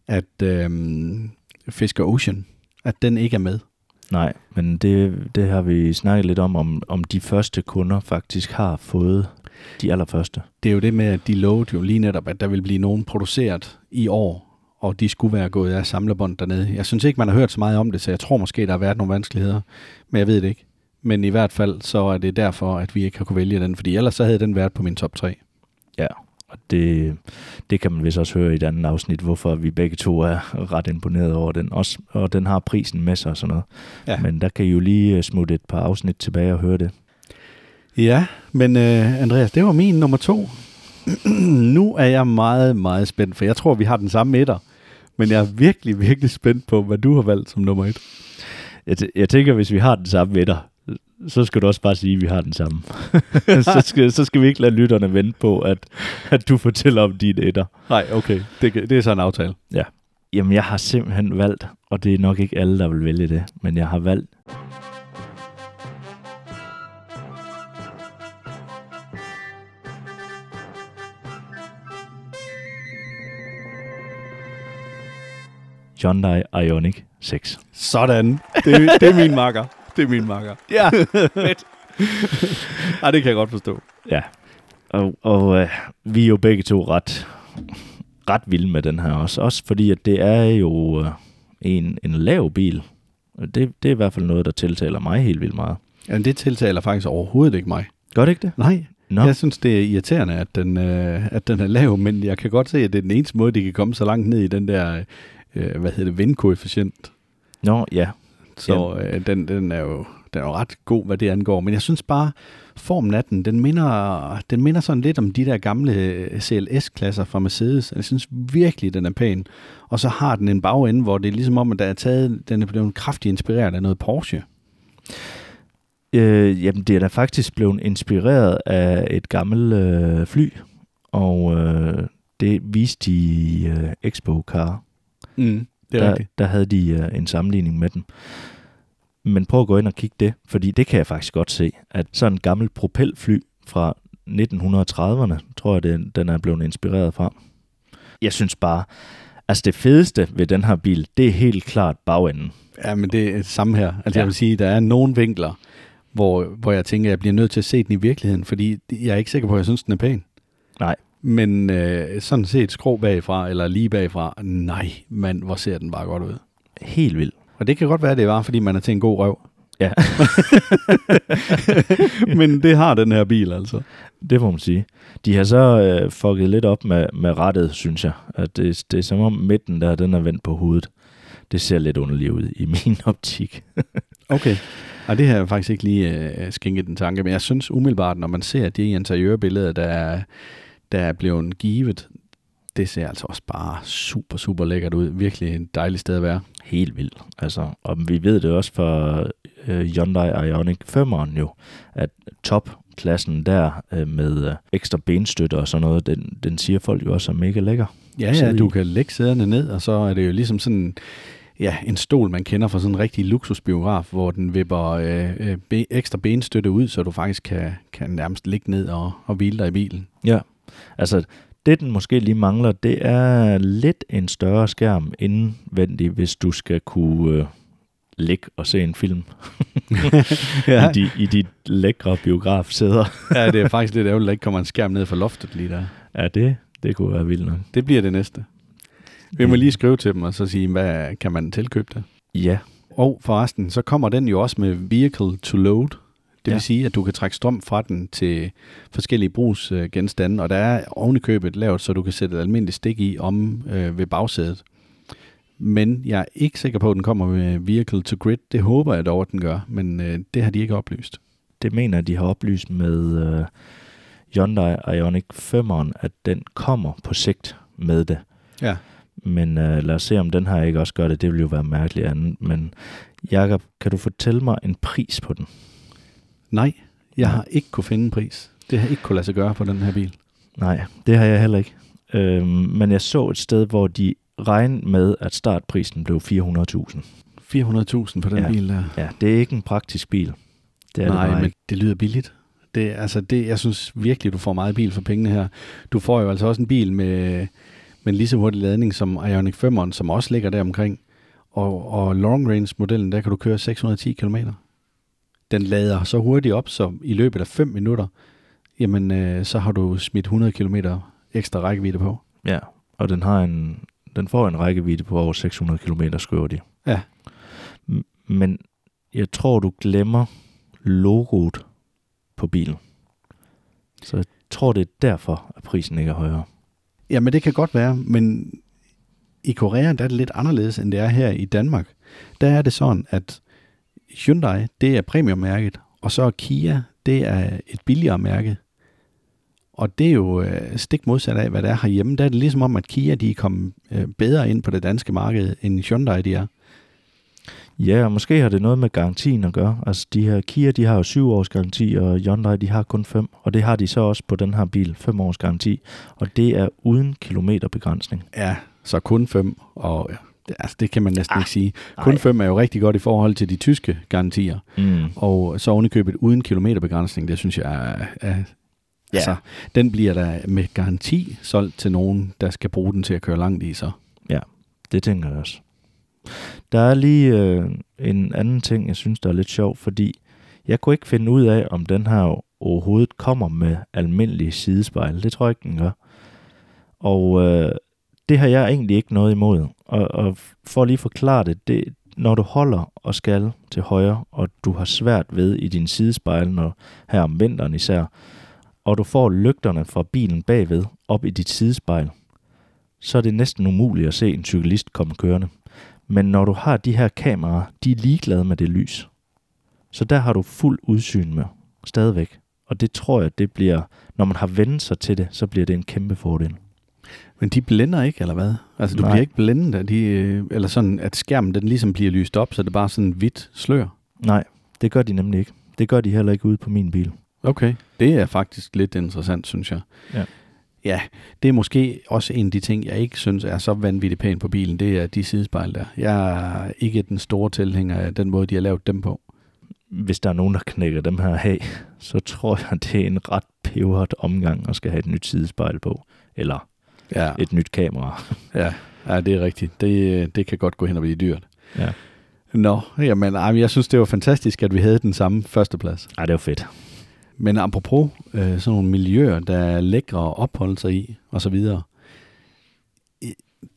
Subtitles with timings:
[0.06, 1.30] at øhm,
[1.68, 2.46] Fisker Ocean,
[2.84, 3.58] at den ikke er med.
[4.12, 8.52] Nej, men det, det har vi snakket lidt om, om, om de første kunder faktisk
[8.52, 9.28] har fået
[9.82, 10.42] de allerførste.
[10.62, 12.78] Det er jo det med, at de lovede jo lige netop, at der vil blive
[12.78, 14.48] nogen produceret i år,
[14.80, 16.72] og de skulle være gået af samlebånd dernede.
[16.74, 18.72] Jeg synes ikke, man har hørt så meget om det, så jeg tror måske, der
[18.72, 19.60] har været nogle vanskeligheder,
[20.10, 20.64] men jeg ved det ikke.
[21.02, 23.76] Men i hvert fald, så er det derfor, at vi ikke har kunne vælge den,
[23.76, 25.36] fordi ellers så havde den været på min top 3.
[25.98, 26.06] Ja,
[26.48, 27.16] og det,
[27.70, 30.72] det kan man vist også høre i et andet afsnit, hvorfor vi begge to er
[30.72, 31.72] ret imponeret over den.
[31.72, 33.64] Også, og den har prisen med sig og sådan noget.
[34.06, 34.20] Ja.
[34.20, 36.90] Men der kan I jo lige øh, smutte et par afsnit tilbage og høre det.
[37.96, 40.48] Ja, men uh, Andreas, det var min nummer to.
[41.74, 44.58] nu er jeg meget, meget spændt, for jeg tror, vi har den samme etter.
[45.16, 47.98] Men jeg er virkelig, virkelig spændt på, hvad du har valgt som nummer et.
[48.86, 50.68] Jeg, t- jeg tænker, hvis vi har den samme etter,
[51.28, 52.82] så skal du også bare sige, at vi har den samme.
[53.72, 55.78] så, skal, så skal vi ikke lade lytterne vente på, at,
[56.30, 57.64] at du fortæller om din etter.
[57.90, 58.40] Nej, okay.
[58.60, 59.54] Det, det er så en aftale.
[59.74, 59.82] Ja.
[60.32, 63.44] Jamen, jeg har simpelthen valgt, og det er nok ikke alle, der vil vælge det,
[63.62, 64.30] men jeg har valgt
[76.02, 77.58] Hyundai Ioniq 6.
[77.72, 78.38] Sådan.
[78.64, 79.77] Det, det er min makker.
[79.98, 80.54] Det er min makker.
[80.70, 80.88] Ja,
[81.34, 81.64] fedt.
[83.02, 83.80] Ej, det kan jeg godt forstå.
[84.10, 84.22] Ja.
[84.90, 85.68] Og, og øh,
[86.04, 87.26] vi er jo begge to ret,
[88.30, 89.40] ret vilde med den her også.
[89.40, 91.10] Også fordi, at det er jo øh,
[91.60, 92.82] en, en lav bil.
[93.40, 95.76] Det, det er i hvert fald noget, der tiltaler mig helt vildt meget.
[96.08, 97.86] Ja, det tiltaler faktisk overhovedet ikke mig.
[98.14, 98.52] Gør det ikke det?
[98.56, 98.84] Nej.
[99.08, 99.24] No.
[99.24, 102.50] Jeg synes, det er irriterende, at den, øh, at den er lav, men jeg kan
[102.50, 104.46] godt se, at det er den eneste måde, de kan komme så langt ned i
[104.46, 105.04] den der,
[105.54, 107.12] øh, hvad hedder det, vindkoefficient.
[107.62, 108.08] Nå, ja.
[108.58, 111.60] Så øh, den, den er jo den er jo ret god, hvad det angår.
[111.60, 112.32] Men jeg synes bare,
[112.76, 117.24] formen af den, den minder, den minder sådan lidt om de der gamle øh, CLS-klasser
[117.24, 117.92] fra Mercedes.
[117.96, 119.46] Jeg synes virkelig, den er pæn.
[119.88, 122.48] Og så har den en bagende, hvor det er ligesom om, at der er taget,
[122.48, 124.42] den er blevet kraftigt inspireret af noget Porsche.
[126.12, 130.50] Øh, jamen, det er da faktisk blevet inspireret af et gammelt øh, fly,
[131.12, 132.06] og øh,
[132.40, 134.82] det viste de i øh, Expo Car.
[135.36, 136.38] Mm, det er der, rigtigt.
[136.38, 138.04] der havde de øh, en sammenligning med den.
[139.24, 141.72] Men prøv at gå ind og kigge det, fordi det kan jeg faktisk godt se,
[141.90, 143.94] at sådan en gammel propelfly fra
[144.28, 147.34] 1930'erne, tror jeg, det, den er blevet inspireret fra.
[148.22, 148.84] Jeg synes bare,
[149.48, 152.52] altså det fedeste ved den her bil, det er helt klart bagenden.
[152.84, 153.92] Ja, men det er det samme her.
[154.04, 154.20] Altså ja.
[154.20, 155.58] jeg vil sige, der er nogle vinkler,
[156.12, 159.08] hvor, hvor jeg tænker, jeg bliver nødt til at se den i virkeligheden, fordi jeg
[159.08, 160.24] er ikke sikker på, at jeg synes, den er pæn.
[160.80, 160.96] Nej.
[161.22, 166.06] Men øh, sådan set skrå bagfra, eller lige bagfra, nej, mand, hvor ser den bare
[166.06, 166.38] godt ud.
[166.82, 167.34] Helt vildt.
[167.58, 169.38] Og det kan godt være, det var, fordi man er til en god røv.
[169.80, 169.92] Ja.
[172.38, 173.80] Men det har den her bil altså.
[174.30, 174.84] Det må man sige.
[175.24, 178.12] De har så øh, fucket lidt op med, med rettet, synes jeg.
[178.34, 180.88] At det, det er som om midten der, den er vendt på hovedet.
[181.52, 183.64] Det ser lidt underligt ud i min optik.
[184.28, 184.56] okay.
[185.08, 188.18] Og det har jeg faktisk ikke lige øh, skænket den tanke, men jeg synes umiddelbart,
[188.18, 190.22] når man ser de interiørbilleder, der er,
[190.92, 192.08] der er blevet givet,
[192.76, 195.08] det ser altså også bare super, super lækkert ud.
[195.08, 196.40] Virkelig et dejligt sted at være.
[196.64, 197.18] Helt vildt.
[197.38, 199.22] Altså, og vi ved det også fra
[199.66, 201.50] øh, Hyundai Ioniq 5'eren jo,
[201.94, 202.10] at
[202.42, 207.12] topklassen der øh, med øh, ekstra benstøtte og sådan noget, den, den siger folk jo
[207.12, 207.86] også er mega lækker.
[208.20, 210.94] Ja, ja, du kan lægge sæderne ned, og så er det jo ligesom sådan
[211.60, 215.56] ja, en stol, man kender fra sådan en rigtig luksusbiograf, hvor den vipper øh, øh,
[215.68, 219.58] be, ekstra benstøtte ud, så du faktisk kan, kan nærmest ligge ned og, og hvile
[219.58, 220.08] dig i bilen.
[220.24, 220.38] Ja,
[220.98, 221.22] altså
[221.66, 226.80] det, den måske lige mangler, det er lidt en større skærm indvendig, hvis du skal
[226.80, 227.44] kunne øh,
[228.18, 229.22] ligge og se en film
[230.68, 230.88] ja.
[230.88, 233.04] I, de, i de lækre biografsæder.
[233.34, 235.54] ja, det er faktisk lidt ærgerligt, at der ikke kommer en skærm ned fra loftet
[235.54, 235.84] lige der.
[236.14, 237.58] Ja, det, det kunne være vildt nok.
[237.74, 238.44] Det bliver det næste.
[239.32, 242.02] Vi må lige skrive til dem og så sige, hvad kan man tilkøbe det?
[242.34, 242.58] Ja.
[242.90, 245.88] Og forresten, så kommer den jo også med Vehicle to Load.
[246.48, 246.58] Det vil ja.
[246.58, 248.50] sige, at du kan trække strøm fra den til
[248.90, 253.18] forskellige brugsgenstande, og der er ovenikøbet lavet, så du kan sætte et almindeligt stik i
[253.18, 254.62] om øh, ved bagsædet.
[255.58, 258.38] Men jeg er ikke sikker på, at den kommer med Vehicle to Grid.
[258.52, 261.20] Det håber jeg dog, at den gør, men øh, det har de ikke oplyst.
[261.62, 263.44] Det mener de har oplyst med øh,
[264.34, 268.18] Hyundai Ioniq 5'eren, at den kommer på sigt med det.
[268.62, 268.76] Ja.
[269.16, 271.20] Men øh, lad os se, om den her ikke også gør det.
[271.20, 272.40] Det vil jo være mærkeligt andet.
[272.40, 272.74] Men
[273.32, 275.46] Jakob, kan du fortælle mig en pris på den?
[276.50, 276.72] Nej,
[277.16, 278.50] jeg har ikke kunne finde en pris.
[278.70, 280.14] Det har ikke kunne lade sig gøre på den her bil.
[280.56, 281.74] Nej, det har jeg heller ikke.
[282.14, 287.04] Øhm, men jeg så et sted, hvor de regnede med, at startprisen blev 400.000.
[287.54, 288.48] 400.000 for den Ja.
[288.52, 288.84] bil der.
[288.96, 290.32] Ja, det er ikke en praktisk bil.
[290.96, 291.56] Det er Nej, det men ikke.
[291.68, 292.32] det lyder billigt.
[292.74, 295.48] Det, altså det, jeg synes virkelig, du får meget bil for pengene her.
[295.90, 297.30] Du får jo altså også en bil med,
[298.04, 301.00] med en lige så hurtig ladning som Ioniq 5'eren, som også ligger der omkring.
[301.52, 304.36] Og, og long range modellen, der kan du køre 610 km.
[305.50, 308.06] Den lader så hurtigt op, så i løbet af 5 minutter,
[308.80, 310.76] jamen øh, så har du smidt 100 km
[311.32, 312.18] ekstra rækkevidde på.
[312.46, 312.58] Ja,
[312.92, 313.84] og den har en,
[314.16, 316.60] den får en rækkevidde på over 600 km, skriver de.
[316.86, 317.00] Ja.
[318.26, 318.58] Men
[319.14, 320.26] jeg tror, du glemmer
[320.82, 321.66] logoet
[322.36, 322.76] på bilen.
[324.02, 326.42] Så jeg tror, det er derfor, at prisen ikke er højere.
[327.10, 328.52] Jamen det kan godt være, men
[329.44, 331.88] i Korea der er det lidt anderledes, end det er her i Danmark.
[332.40, 333.40] Der er det sådan, at
[334.14, 338.56] Hyundai, det er premiummærket, og så Kia, det er et billigere mærke.
[339.72, 342.16] Og det er jo øh, stik modsat af, hvad der er herhjemme.
[342.16, 344.82] Der er det ligesom om, at Kia de er kommet øh, bedre ind på det
[344.82, 346.46] danske marked, end Hyundai de er.
[347.78, 349.80] Ja, og måske har det noget med garantien at gøre.
[349.86, 353.04] Altså, de her Kia, de har jo syv års garanti, og Hyundai, de har kun
[353.04, 353.28] fem.
[353.42, 355.80] Og det har de så også på den her bil, fem års garanti.
[356.16, 358.24] Og det er uden kilometerbegrænsning.
[358.36, 360.10] Ja, så kun fem, og
[360.48, 361.72] det, altså, det kan man næsten Ah, ikke sige.
[361.96, 362.18] Kun nej.
[362.18, 364.58] fem er jo rigtig godt i forhold til de tyske garantier.
[364.78, 365.04] Mm.
[365.16, 368.36] Og så ovenikøbet uden kilometerbegrænsning, det synes jeg er, er
[369.12, 369.16] Ja.
[369.16, 369.36] altså,
[369.74, 373.36] den bliver der med garanti solgt til nogen, der skal bruge den til at køre
[373.38, 373.90] langt i så.
[374.92, 375.58] Det tænker jeg også.
[376.72, 380.20] Der er lige øh, en anden ting, jeg synes, der er lidt sjov, fordi
[380.68, 385.22] jeg kunne ikke finde ud af, om den her overhovedet kommer med almindelige sidespejl.
[385.22, 385.90] Det tror jeg ikke, den gør.
[387.00, 387.72] Og øh,
[388.28, 389.66] det har jeg egentlig ikke noget imod.
[389.86, 390.36] Og, og
[390.66, 391.84] for at lige forklare det, det,
[392.16, 396.50] når du holder og skal til højre, og du har svært ved i din sidespejl,
[396.50, 396.76] når,
[397.08, 398.04] her om vinteren især,
[398.84, 402.10] og du får lygterne fra bilen bagved op i dit sidespejl,
[403.00, 405.48] så er det næsten umuligt at se en cyklist komme kørende.
[406.08, 409.08] Men når du har de her kameraer, de er ligeglade med det lys.
[409.92, 411.44] Så der har du fuld udsyn med,
[411.84, 412.38] stadigvæk.
[412.66, 413.82] Og det tror jeg, det bliver,
[414.16, 416.56] når man har vendt sig til det, så bliver det en kæmpe fordel.
[417.40, 418.54] Men de blænder ikke, eller hvad?
[418.78, 419.10] Altså, du Nej.
[419.10, 422.54] bliver ikke blændet af de, øh, eller sådan, at skærmen den ligesom bliver lyst op,
[422.54, 423.86] så det er bare sådan hvidt slør.
[424.18, 424.44] Nej,
[424.80, 425.52] det gør de nemlig ikke.
[425.78, 427.12] Det gør de heller ikke ude på min bil.
[427.42, 427.74] Okay.
[428.00, 429.80] Det er faktisk lidt interessant, synes jeg.
[430.14, 430.24] Ja.
[430.84, 431.00] Ja,
[431.42, 434.40] det er måske også en af de ting, jeg ikke synes er så vanvittigt pænt
[434.40, 435.84] på bilen, det er de sidespejl der.
[435.96, 439.20] Jeg er ikke den store tilhænger af den måde, de har lavet dem på.
[439.90, 441.66] Hvis der er nogen, der knækker dem her af,
[441.98, 445.78] så tror jeg, det er en ret peberet omgang at skal have et nyt sidespejl
[445.78, 446.02] på.
[446.36, 446.68] Eller
[447.14, 448.22] Ja, et nyt kamera.
[448.54, 448.72] ja,
[449.08, 449.80] ja det er rigtigt.
[449.80, 451.42] Det, det kan godt gå hen og blive dyrt.
[451.78, 451.92] Ja.
[452.52, 456.08] Nå, jamen, jeg synes, det var fantastisk, at vi havde den samme førsteplads.
[456.18, 456.66] Ej, det var fedt.
[457.36, 461.50] Men apropos øh, sådan nogle miljøer, der er lækre at opholde sig i, og så
[461.50, 461.82] videre.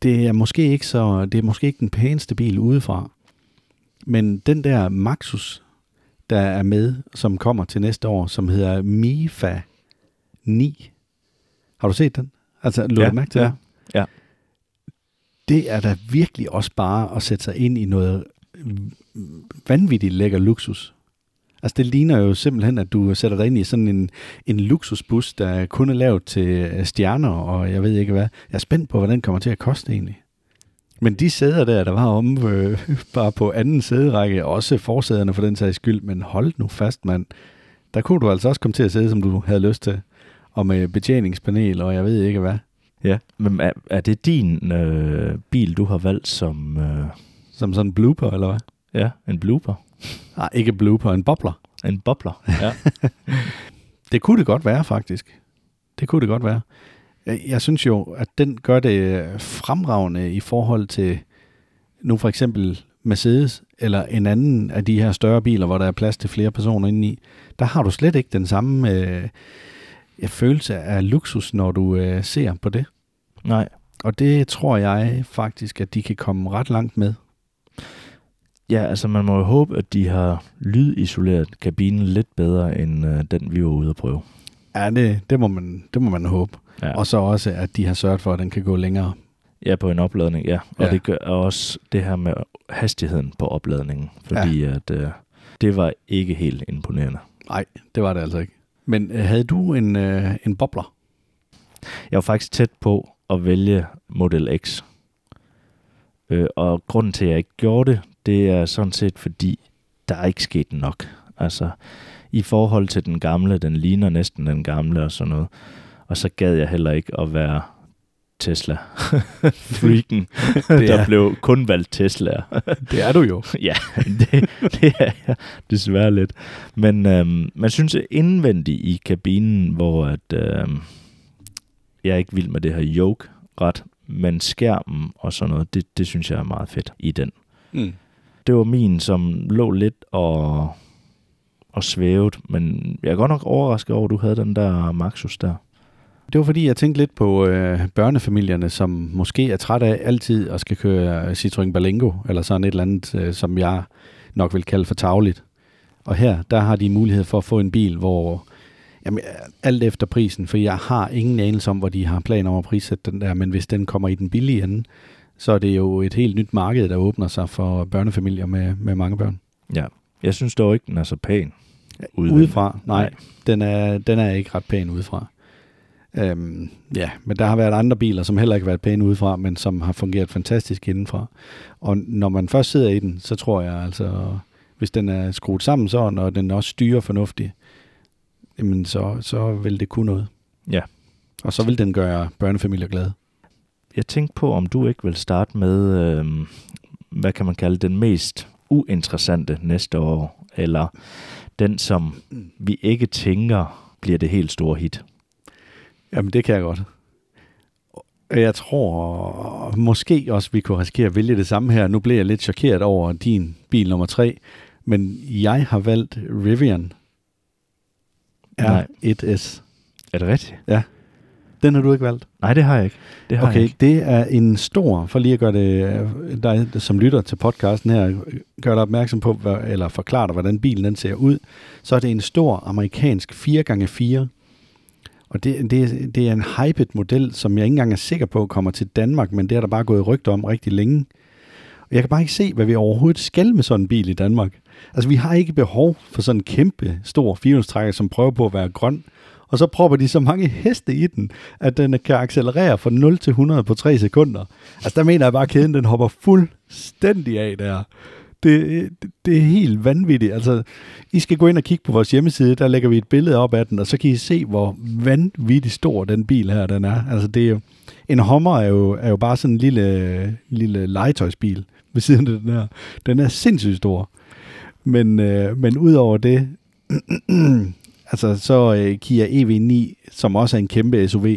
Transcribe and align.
Det 0.02 0.28
er 0.28 0.32
måske 0.32 0.68
ikke 0.68 0.88
så, 0.88 1.26
det 1.26 1.38
er 1.38 1.42
måske 1.42 1.68
ikke 1.68 1.80
den 1.80 1.90
pæneste 1.90 2.36
bil 2.36 2.60
udefra. 2.60 3.12
Men 4.06 4.38
den 4.38 4.64
der 4.64 4.90
Maxus, 4.90 5.64
der 6.30 6.40
er 6.40 6.64
med, 6.64 6.96
som 7.16 7.38
kommer 7.38 7.66
til 7.66 7.82
næste 7.82 8.08
år, 8.08 8.28
som 8.28 8.48
hedder 8.48 8.82
Mifa 8.82 9.62
9. 10.44 10.92
Har 11.78 11.88
du 11.88 11.94
set 11.94 12.16
den? 12.16 12.32
Altså, 12.64 12.88
lå 12.88 13.02
Ja, 13.02 13.10
du 13.10 13.14
mærke 13.14 13.30
til 13.30 13.40
ja, 13.40 13.46
det? 13.46 13.54
ja. 13.96 14.06
Det 15.48 15.72
er 15.72 15.80
da 15.80 15.98
virkelig 16.12 16.52
også 16.52 16.72
bare 16.76 17.16
at 17.16 17.24
sætte 17.24 17.44
sig 17.44 17.58
ind 17.58 17.78
i 17.78 17.86
noget 17.86 18.24
vanvittigt 19.68 20.14
lækker 20.14 20.40
luksus. 20.40 20.94
Altså 21.64 21.74
det 21.78 21.86
ligner 21.86 22.18
jo 22.18 22.34
simpelthen, 22.34 22.78
at 22.78 22.94
du 22.94 23.16
sætter 23.16 23.38
dig 23.38 23.48
ind 23.48 23.58
i 23.58 23.64
sådan 23.64 23.88
en, 23.88 24.10
en 24.46 24.60
luksusbus, 24.60 25.34
der 25.34 25.66
kun 25.66 25.90
er 25.90 25.94
lavet 25.94 26.24
til 26.24 26.48
øh, 26.48 26.86
stjerner, 26.86 27.30
og 27.30 27.72
jeg 27.72 27.84
ved 27.84 27.98
ikke 27.98 28.12
hvad. 28.12 28.22
Jeg 28.22 28.56
er 28.56 28.58
spændt 28.58 28.90
på, 28.90 29.00
hvad 29.00 29.08
den 29.10 29.22
kommer 29.22 29.40
til 29.40 29.50
at 29.50 29.60
koste 29.60 29.92
egentlig. 29.92 30.22
Men 31.02 31.14
de 31.14 31.30
sæder 31.30 31.66
der, 31.66 31.84
der 31.84 31.92
var 31.92 32.06
om 32.06 32.48
øh, 32.48 32.90
bare 33.14 33.32
på 33.32 33.52
anden 33.52 33.82
sæderække, 33.82 34.46
også 34.46 34.78
forsæderne 34.78 35.34
for 35.34 35.42
den 35.42 35.56
sags 35.56 35.76
skyld, 35.76 36.02
men 36.02 36.22
hold 36.22 36.54
nu 36.58 36.68
fast, 36.68 37.06
mand. 37.06 37.26
Der 37.94 38.02
kunne 38.02 38.20
du 38.20 38.32
altså 38.32 38.50
også 38.50 38.62
komme 38.62 38.74
til 38.74 38.84
at 38.84 38.92
sidde, 38.92 39.10
som 39.10 39.22
du 39.22 39.44
havde 39.46 39.60
lyst 39.60 39.82
til. 39.82 40.02
Og 40.52 40.66
med 40.66 40.88
betjeningspanel, 40.88 41.82
og 41.82 41.94
jeg 41.94 42.04
ved 42.04 42.24
ikke 42.24 42.40
hvad. 42.40 42.58
Ja, 43.04 43.18
men 43.38 43.60
er, 43.60 43.72
er 43.90 44.02
det 44.02 44.26
din 44.26 44.72
øh, 44.72 45.38
bil, 45.50 45.74
du 45.78 45.86
har 45.86 45.98
valgt 45.98 46.28
som 46.28 46.78
øh, 46.78 47.06
Som 47.52 47.74
sådan 47.74 47.90
en 47.90 47.94
blooper, 47.94 48.30
eller 48.30 48.48
hvad? 48.48 48.60
ja, 48.94 49.10
en 49.28 49.40
blooper? 49.40 49.74
Nej, 50.38 50.50
ikke 50.54 50.74
blooper, 50.74 51.12
en 51.12 51.24
bobler. 51.24 51.60
En 51.86 52.00
bobler? 52.00 52.44
Ja. 52.62 52.74
Det 54.12 54.22
kunne 54.22 54.38
det 54.38 54.46
godt 54.46 54.66
være, 54.66 54.84
faktisk. 54.84 55.40
Det 56.00 56.08
kunne 56.08 56.22
det 56.22 56.30
godt 56.30 56.44
være. 56.44 56.62
Jeg, 57.48 57.62
synes 57.62 57.86
jo, 57.86 58.02
at 58.04 58.28
den 58.38 58.58
gør 58.62 58.80
det 58.80 59.26
fremragende 59.42 60.34
i 60.34 60.40
forhold 60.40 60.88
til 60.88 61.20
nu 62.02 62.18
for 62.18 62.30
eksempel 62.30 62.82
Mercedes 63.04 63.64
eller 63.80 64.04
en 64.06 64.26
anden 64.26 64.72
af 64.72 64.86
de 64.86 65.02
her 65.02 65.12
større 65.12 65.42
biler, 65.42 65.66
hvor 65.66 65.78
der 65.78 65.86
er 65.86 65.92
plads 65.92 66.18
til 66.18 66.30
flere 66.30 66.52
personer 66.52 66.88
indeni. 66.88 67.20
Der 67.60 67.66
har 67.66 67.84
du 67.84 67.92
slet 67.92 68.16
ikke 68.16 68.30
den 68.34 68.46
samme 68.46 68.92
øh, 68.92 69.30
følelse 70.30 70.76
af 70.76 71.10
luksus, 71.10 71.54
når 71.54 71.72
du 71.72 71.96
øh, 71.96 72.24
ser 72.24 72.54
på 72.62 72.70
det. 72.70 72.86
Nej, 73.44 73.70
Og 74.04 74.20
det 74.20 74.48
tror 74.48 74.78
jeg 74.78 75.24
faktisk, 75.26 75.82
at 75.82 75.94
de 75.94 76.04
kan 76.04 76.16
komme 76.16 76.50
ret 76.50 76.70
langt 76.70 76.98
med. 76.98 77.14
ja, 78.70 78.84
altså 78.86 79.08
man 79.08 79.26
må 79.26 79.38
jo 79.38 79.44
håbe, 79.44 79.78
at 79.78 79.94
de 79.94 80.08
har 80.08 80.44
lydisoleret 80.60 81.60
kabinen 81.60 82.00
lidt 82.04 82.36
bedre, 82.36 82.80
end 82.80 83.06
øh, 83.06 83.24
den 83.32 83.56
vi 83.56 83.64
var 83.64 83.70
ude 83.70 83.90
at 83.90 83.96
prøve. 83.96 84.22
Ja, 84.76 84.90
det, 84.90 85.22
det, 85.30 85.40
må, 85.40 85.48
man, 85.48 85.84
det 85.94 86.02
må 86.02 86.10
man 86.10 86.26
håbe. 86.26 86.58
Ja. 86.82 86.98
Og 86.98 87.08
så 87.08 87.18
også, 87.18 87.52
at 87.52 87.78
de 87.78 87.86
har 87.86 87.94
sørget 87.94 88.22
for, 88.22 88.34
at 88.34 88.40
den 88.40 88.50
kan 88.50 88.64
gå 88.64 88.76
længere. 88.76 89.14
Ja, 89.66 89.76
på 89.76 89.90
en 89.92 90.00
opladning, 90.00 90.46
ja. 90.46 90.60
Og 90.78 90.86
Ja. 90.86 90.92
det 90.92 91.04
gør 91.04 91.18
også 91.18 91.80
det 91.92 92.04
her 92.04 92.16
med 92.16 92.34
hastigheden 92.70 93.34
på 93.40 93.48
opladningen, 93.48 94.10
fordi 94.26 94.60
ja. 94.64 94.72
at 94.76 94.92
øh, 94.92 95.08
det 95.62 95.76
var 95.76 95.94
ikke 96.08 96.34
helt 96.34 96.64
imponerende. 96.68 97.20
Nej, 97.50 97.66
det 97.96 98.04
var 98.04 98.14
det 98.14 98.22
altså 98.22 98.40
ikke. 98.40 98.54
Men 98.92 99.12
øh, 99.12 99.26
havde 99.26 99.44
du 99.44 99.74
en, 99.74 99.96
øh, 99.96 100.36
en 100.46 100.56
bobler? 100.56 100.94
Jeg 102.12 102.18
var 102.18 102.22
faktisk 102.22 102.52
tæt 102.52 102.72
på 102.80 103.10
at 103.30 103.46
vælge 103.46 103.86
Model 104.08 104.60
X. 104.64 104.84
Øh, 106.30 106.48
og 106.56 106.84
grunden 106.88 107.14
til, 107.14 107.26
at 107.26 107.30
jeg 107.30 107.38
ikke 107.38 107.58
gjorde 107.58 107.92
det, 107.92 108.02
det 108.26 108.50
er 108.50 108.66
sådan 108.66 108.92
set, 108.92 109.20
fordi 109.20 109.60
der 110.10 110.16
er 110.16 110.26
ikke 110.26 110.44
sket 110.44 110.74
nok. 110.74 111.08
Altså, 111.38 111.70
i 112.32 112.42
forhold 112.42 112.88
til 112.88 113.06
den 113.06 113.20
gamle, 113.20 113.58
den 113.58 113.78
ligner 113.78 114.10
næsten 114.10 114.48
den 114.48 114.64
gamle 114.64 115.04
og 115.04 115.12
sådan 115.12 115.30
noget. 115.30 115.48
Og 116.08 116.18
så 116.18 116.30
gad 116.36 116.54
jeg 116.54 116.70
heller 116.70 116.92
ikke 116.92 117.20
at 117.20 117.34
være 117.34 117.62
Tesla. 118.42 118.78
Freaken, 119.80 120.28
Det 120.80 120.88
der 120.88 120.98
er, 121.00 121.06
blev 121.06 121.36
kun 121.42 121.68
valgt 121.68 121.92
Tesla. 121.92 122.42
det 122.92 123.04
er 123.04 123.12
du 123.12 123.22
jo. 123.22 123.44
ja, 123.62 123.74
det, 123.96 124.50
det 124.62 124.94
er 125.00 125.12
jeg 125.28 125.36
desværre 125.70 126.16
lidt. 126.16 126.34
Men 126.76 127.06
øhm, 127.06 127.52
man 127.56 127.70
synes 127.70 127.98
indvendigt 128.12 128.82
i 128.82 129.02
kabinen, 129.06 129.72
hvor 129.72 130.06
at, 130.06 130.34
øhm, 130.34 130.80
jeg 132.04 132.14
er 132.14 132.18
ikke 132.18 132.34
vild 132.34 132.48
med 132.48 132.62
det 132.62 132.74
her 132.74 132.84
yoke 132.84 133.28
ret, 133.62 133.84
men 134.08 134.40
skærmen 134.40 135.12
og 135.16 135.34
sådan 135.34 135.52
noget, 135.52 135.74
det, 135.74 135.98
det 135.98 136.08
synes 136.08 136.32
jeg 136.32 136.40
er 136.40 136.44
meget 136.44 136.70
fedt 136.70 136.94
i 137.00 137.12
den. 137.12 137.32
Mm. 137.72 137.94
Det 138.48 138.56
var 138.56 138.64
min, 138.64 139.00
som 139.00 139.48
lå 139.50 139.72
lidt 139.72 140.06
og, 140.12 140.74
og 141.70 141.84
svævet, 141.84 142.40
men 142.50 142.96
jeg 143.04 143.12
er 143.12 143.16
godt 143.16 143.30
nok 143.30 143.44
overrasket 143.44 143.96
over, 143.96 144.06
at 144.06 144.12
du 144.12 144.18
havde 144.18 144.36
den 144.36 144.56
der 144.56 144.92
Maxus 144.92 145.38
der. 145.38 145.56
Det 146.34 146.40
var 146.40 146.46
fordi, 146.46 146.68
jeg 146.68 146.78
tænkte 146.78 147.02
lidt 147.02 147.16
på 147.16 147.46
øh, 147.46 147.88
børnefamilierne, 147.96 148.70
som 148.70 149.10
måske 149.14 149.52
er 149.52 149.58
træt 149.58 149.84
af 149.84 150.00
altid 150.04 150.50
at 150.50 150.62
skal 150.62 150.78
køre 150.78 151.32
Citroën 151.32 151.72
Berlingo, 151.72 152.12
eller 152.30 152.42
sådan 152.42 152.64
et 152.64 152.68
eller 152.68 152.82
andet, 152.82 153.16
øh, 153.16 153.34
som 153.34 153.58
jeg 153.58 153.84
nok 154.34 154.54
vil 154.54 154.64
kalde 154.64 154.86
for 154.86 154.96
tagligt. 154.96 155.44
Og 156.06 156.16
her, 156.16 156.44
der 156.52 156.60
har 156.60 156.76
de 156.76 156.90
mulighed 156.90 157.24
for 157.24 157.38
at 157.38 157.44
få 157.44 157.60
en 157.60 157.72
bil, 157.72 157.98
hvor 157.98 158.48
jamen, 159.06 159.20
alt 159.64 159.84
efter 159.84 160.08
prisen, 160.08 160.48
for 160.48 160.58
jeg 160.58 160.78
har 160.78 161.08
ingen 161.08 161.40
anelse 161.40 161.70
om, 161.70 161.80
hvor 161.80 161.90
de 161.90 162.06
har 162.06 162.20
planer 162.20 162.52
om 162.52 162.58
at 162.58 162.64
prissætte 162.64 163.12
den 163.12 163.22
der, 163.22 163.34
men 163.34 163.50
hvis 163.50 163.68
den 163.68 163.86
kommer 163.86 164.08
i 164.08 164.16
den 164.16 164.30
billige 164.30 164.64
ende, 164.64 164.84
så 165.38 165.52
er 165.52 165.60
det 165.60 165.76
jo 165.76 166.02
et 166.02 166.14
helt 166.14 166.36
nyt 166.36 166.54
marked, 166.54 166.90
der 166.90 166.96
åbner 166.96 167.28
sig 167.28 167.50
for 167.50 167.86
børnefamilier 167.86 168.46
med, 168.46 168.76
med 168.80 168.96
mange 168.96 169.18
børn. 169.18 169.40
Ja, 169.76 169.86
jeg 170.24 170.34
synes 170.34 170.56
dog 170.56 170.74
ikke, 170.74 170.86
den 170.88 170.98
er 170.98 171.04
så 171.04 171.16
pæn. 171.16 171.54
Udefra? 172.14 172.80
Nej, 172.86 173.02
Nej. 173.02 173.14
Den, 173.48 173.62
er, 173.62 173.98
den 173.98 174.20
er 174.20 174.32
ikke 174.32 174.50
ret 174.56 174.66
pæn 174.66 174.90
udefra. 174.90 175.26
Øhm, 176.18 176.70
ja, 176.96 177.10
men 177.26 177.38
der 177.38 177.46
har 177.46 177.56
været 177.56 177.74
andre 177.74 177.98
biler, 177.98 178.24
som 178.24 178.38
heller 178.38 178.56
ikke 178.56 178.66
har 178.66 178.70
været 178.70 178.82
pæne 178.82 179.06
udefra, 179.06 179.36
men 179.36 179.56
som 179.56 179.82
har 179.82 179.92
fungeret 179.92 180.30
fantastisk 180.30 180.88
indenfra. 180.88 181.26
Og 181.80 181.98
når 181.98 182.30
man 182.30 182.50
først 182.50 182.72
sidder 182.72 182.90
i 182.90 183.00
den, 183.00 183.20
så 183.20 183.36
tror 183.36 183.62
jeg 183.62 183.74
altså, 183.74 184.38
hvis 184.78 184.92
den 184.92 185.10
er 185.10 185.32
skruet 185.32 185.64
sammen 185.64 185.88
sådan, 185.88 186.20
og 186.20 186.36
den 186.36 186.52
også 186.52 186.70
styrer 186.70 187.00
fornuftigt, 187.00 187.52
jamen 188.60 188.86
så, 188.86 189.18
så 189.22 189.54
vil 189.54 189.80
det 189.80 189.90
kunne 189.90 190.06
noget. 190.06 190.28
Ja. 190.72 190.82
Og 191.44 191.54
så 191.54 191.66
vil 191.66 191.78
den 191.78 191.94
gøre 191.94 192.30
børnefamilier 192.40 192.88
glade. 192.88 193.14
Jeg 193.96 194.08
tænkte 194.08 194.34
på, 194.36 194.54
om 194.54 194.66
du 194.66 194.88
ikke 194.88 195.04
vil 195.04 195.16
starte 195.16 195.58
med, 195.58 195.98
øhm, 196.00 196.48
hvad 197.10 197.34
kan 197.34 197.46
man 197.46 197.56
kalde 197.56 197.78
den 197.78 197.98
mest 197.98 198.48
uinteressante 198.70 199.58
næste 199.62 200.00
år, 200.00 200.48
eller 200.58 200.88
den, 201.60 201.78
som 201.78 202.16
vi 202.60 202.80
ikke 202.82 203.06
tænker 203.06 203.94
bliver 204.02 204.18
det 204.18 204.30
helt 204.30 204.52
store 204.52 204.80
hit. 204.80 205.04
Jamen, 206.14 206.32
det 206.32 206.44
kan 206.44 206.56
jeg 206.56 206.62
godt. 206.64 206.82
Jeg 208.32 208.56
tror 208.56 209.74
måske 209.78 210.26
også, 210.30 210.50
vi 210.52 210.62
kunne 210.62 210.80
risikere 210.80 211.06
at 211.08 211.16
vælge 211.16 211.36
det 211.36 211.48
samme 211.48 211.74
her. 211.74 211.88
Nu 211.88 212.00
blev 212.00 212.16
jeg 212.16 212.26
lidt 212.26 212.42
chokeret 212.42 212.82
over 212.82 213.14
din 213.14 213.56
bil 213.70 213.90
nummer 213.90 214.06
tre, 214.06 214.38
men 214.86 215.20
jeg 215.28 215.66
har 215.68 215.80
valgt 215.80 216.18
Rivian 216.46 216.94
Nej. 218.58 218.88
R1S. 219.06 219.62
Er 220.14 220.18
det 220.18 220.28
rigtigt? 220.28 220.56
Den 221.64 221.76
har 221.76 221.82
du 221.82 221.94
ikke 221.94 222.06
valgt? 222.06 222.28
Nej, 222.42 222.54
det 222.54 222.64
har 222.64 222.76
jeg 222.76 222.84
ikke. 222.84 222.96
Det 223.30 223.38
har 223.38 223.46
jeg 223.48 223.52
Okay, 223.52 223.62
ikke. 223.62 223.76
det 223.80 224.04
er 224.04 224.26
en 224.26 224.58
stor, 224.58 225.06
for 225.06 225.20
lige 225.20 225.34
at 225.34 225.40
gøre 225.40 225.52
det, 225.52 226.44
dig 226.44 226.68
som 226.82 227.00
lytter 227.00 227.22
til 227.22 227.36
podcasten 227.36 227.92
her, 227.92 228.14
gør 228.62 228.74
dig 228.74 228.82
opmærksom 228.82 229.20
på, 229.20 229.40
eller 229.68 229.88
forklare 229.88 230.28
dig, 230.28 230.34
hvordan 230.34 230.60
bilen 230.60 230.84
den 230.84 230.96
ser 230.96 231.14
ud, 231.14 231.40
så 231.84 231.96
er 231.96 232.00
det 232.00 232.12
en 232.12 232.22
stor 232.22 232.64
amerikansk 232.66 233.32
4x4, 233.32 234.26
og 235.32 235.44
det, 235.44 235.72
det, 235.72 236.16
det 236.16 236.28
er 236.28 236.34
en 236.34 236.44
hyped 236.58 236.86
model, 236.94 237.34
som 237.34 237.58
jeg 237.58 237.66
ikke 237.66 237.74
engang 237.74 237.94
er 237.94 237.98
sikker 237.98 238.26
på 238.26 238.46
kommer 238.46 238.72
til 238.72 238.88
Danmark, 238.88 239.32
men 239.32 239.50
det 239.50 239.56
er 239.56 239.62
der 239.62 239.68
bare 239.68 239.84
gået 239.84 240.08
rygter 240.08 240.32
om 240.32 240.44
rigtig 240.44 240.74
længe. 240.74 241.06
Og 241.82 241.88
jeg 241.92 242.02
kan 242.02 242.10
bare 242.10 242.22
ikke 242.22 242.34
se, 242.34 242.54
hvad 242.54 242.66
vi 242.66 242.76
overhovedet 242.76 243.20
skal 243.20 243.56
med 243.56 243.64
sådan 243.64 243.82
en 243.82 243.88
bil 243.88 244.10
i 244.10 244.14
Danmark. 244.14 244.54
Altså, 244.94 245.10
vi 245.10 245.16
har 245.16 245.34
ikke 245.34 245.54
behov 245.54 245.96
for 246.12 246.22
sådan 246.22 246.40
en 246.40 246.44
kæmpe 246.44 247.00
stor 247.04 247.36
firehjulstrækker, 247.36 247.92
som 247.92 248.10
prøver 248.10 248.32
på 248.32 248.46
at 248.46 248.54
være 248.54 248.70
grøn. 248.70 249.04
Og 249.48 249.58
så 249.58 249.68
propper 249.68 249.98
de 249.98 250.08
så 250.08 250.20
mange 250.20 250.48
heste 250.48 250.94
i 250.94 251.08
den, 251.08 251.32
at 251.60 251.78
den 251.78 252.00
kan 252.06 252.16
accelerere 252.16 252.78
fra 252.78 252.90
0 252.90 253.18
til 253.18 253.32
100 253.32 253.64
på 253.64 253.74
3 253.74 253.98
sekunder. 253.98 254.46
Altså, 254.76 254.92
der 254.96 255.04
mener 255.04 255.26
jeg 255.26 255.34
bare, 255.34 255.44
at 255.44 255.50
kæden 255.50 255.74
den 255.74 255.86
hopper 255.86 256.08
fuldstændig 256.08 257.40
af 257.40 257.58
der. 257.58 257.84
Det, 258.44 258.90
det, 259.02 259.12
det 259.26 259.38
er 259.38 259.42
helt 259.42 259.86
vanvittigt. 259.86 260.34
Altså, 260.34 260.64
I 261.12 261.20
skal 261.20 261.38
gå 261.38 261.48
ind 261.48 261.58
og 261.58 261.64
kigge 261.64 261.84
på 261.84 261.92
vores 261.92 262.12
hjemmeside, 262.12 262.56
der 262.56 262.68
lægger 262.68 262.90
vi 262.90 262.98
et 262.98 263.08
billede 263.08 263.38
op 263.38 263.54
af 263.54 263.68
den, 263.68 263.80
og 263.80 263.88
så 263.88 263.98
kan 263.98 264.10
I 264.10 264.16
se, 264.16 264.46
hvor 264.46 264.78
vanvittigt 265.04 265.74
stor 265.74 266.06
den 266.06 266.26
bil 266.26 266.52
her 266.52 266.68
den 266.68 266.86
er. 266.86 267.04
Altså, 267.12 267.28
det 267.28 267.44
er 267.46 267.50
jo, 267.50 267.60
en 268.10 268.20
Hummer 268.20 268.58
er 268.60 268.68
jo, 268.68 268.92
er 269.02 269.10
jo 269.10 269.18
bare 269.18 269.38
sådan 269.38 269.54
en 269.54 269.58
lille, 269.58 270.38
lille 270.50 270.86
legetøjsbil 270.88 271.66
ved 271.94 272.02
siden 272.02 272.28
af 272.28 272.40
den 272.40 272.50
her. 272.50 272.68
Den 273.06 273.20
er 273.20 273.28
sindssygt 273.28 273.78
stor. 273.78 274.10
Men, 274.84 275.20
øh, 275.20 275.58
men 275.58 275.78
udover 275.78 276.18
det, 276.18 276.50
altså 278.12 278.38
så 278.38 278.74
øh, 278.76 278.98
Kia 278.98 279.26
EV9, 279.28 279.94
som 280.12 280.36
også 280.36 280.58
er 280.58 280.60
en 280.60 280.68
kæmpe 280.68 281.08
SUV, 281.08 281.28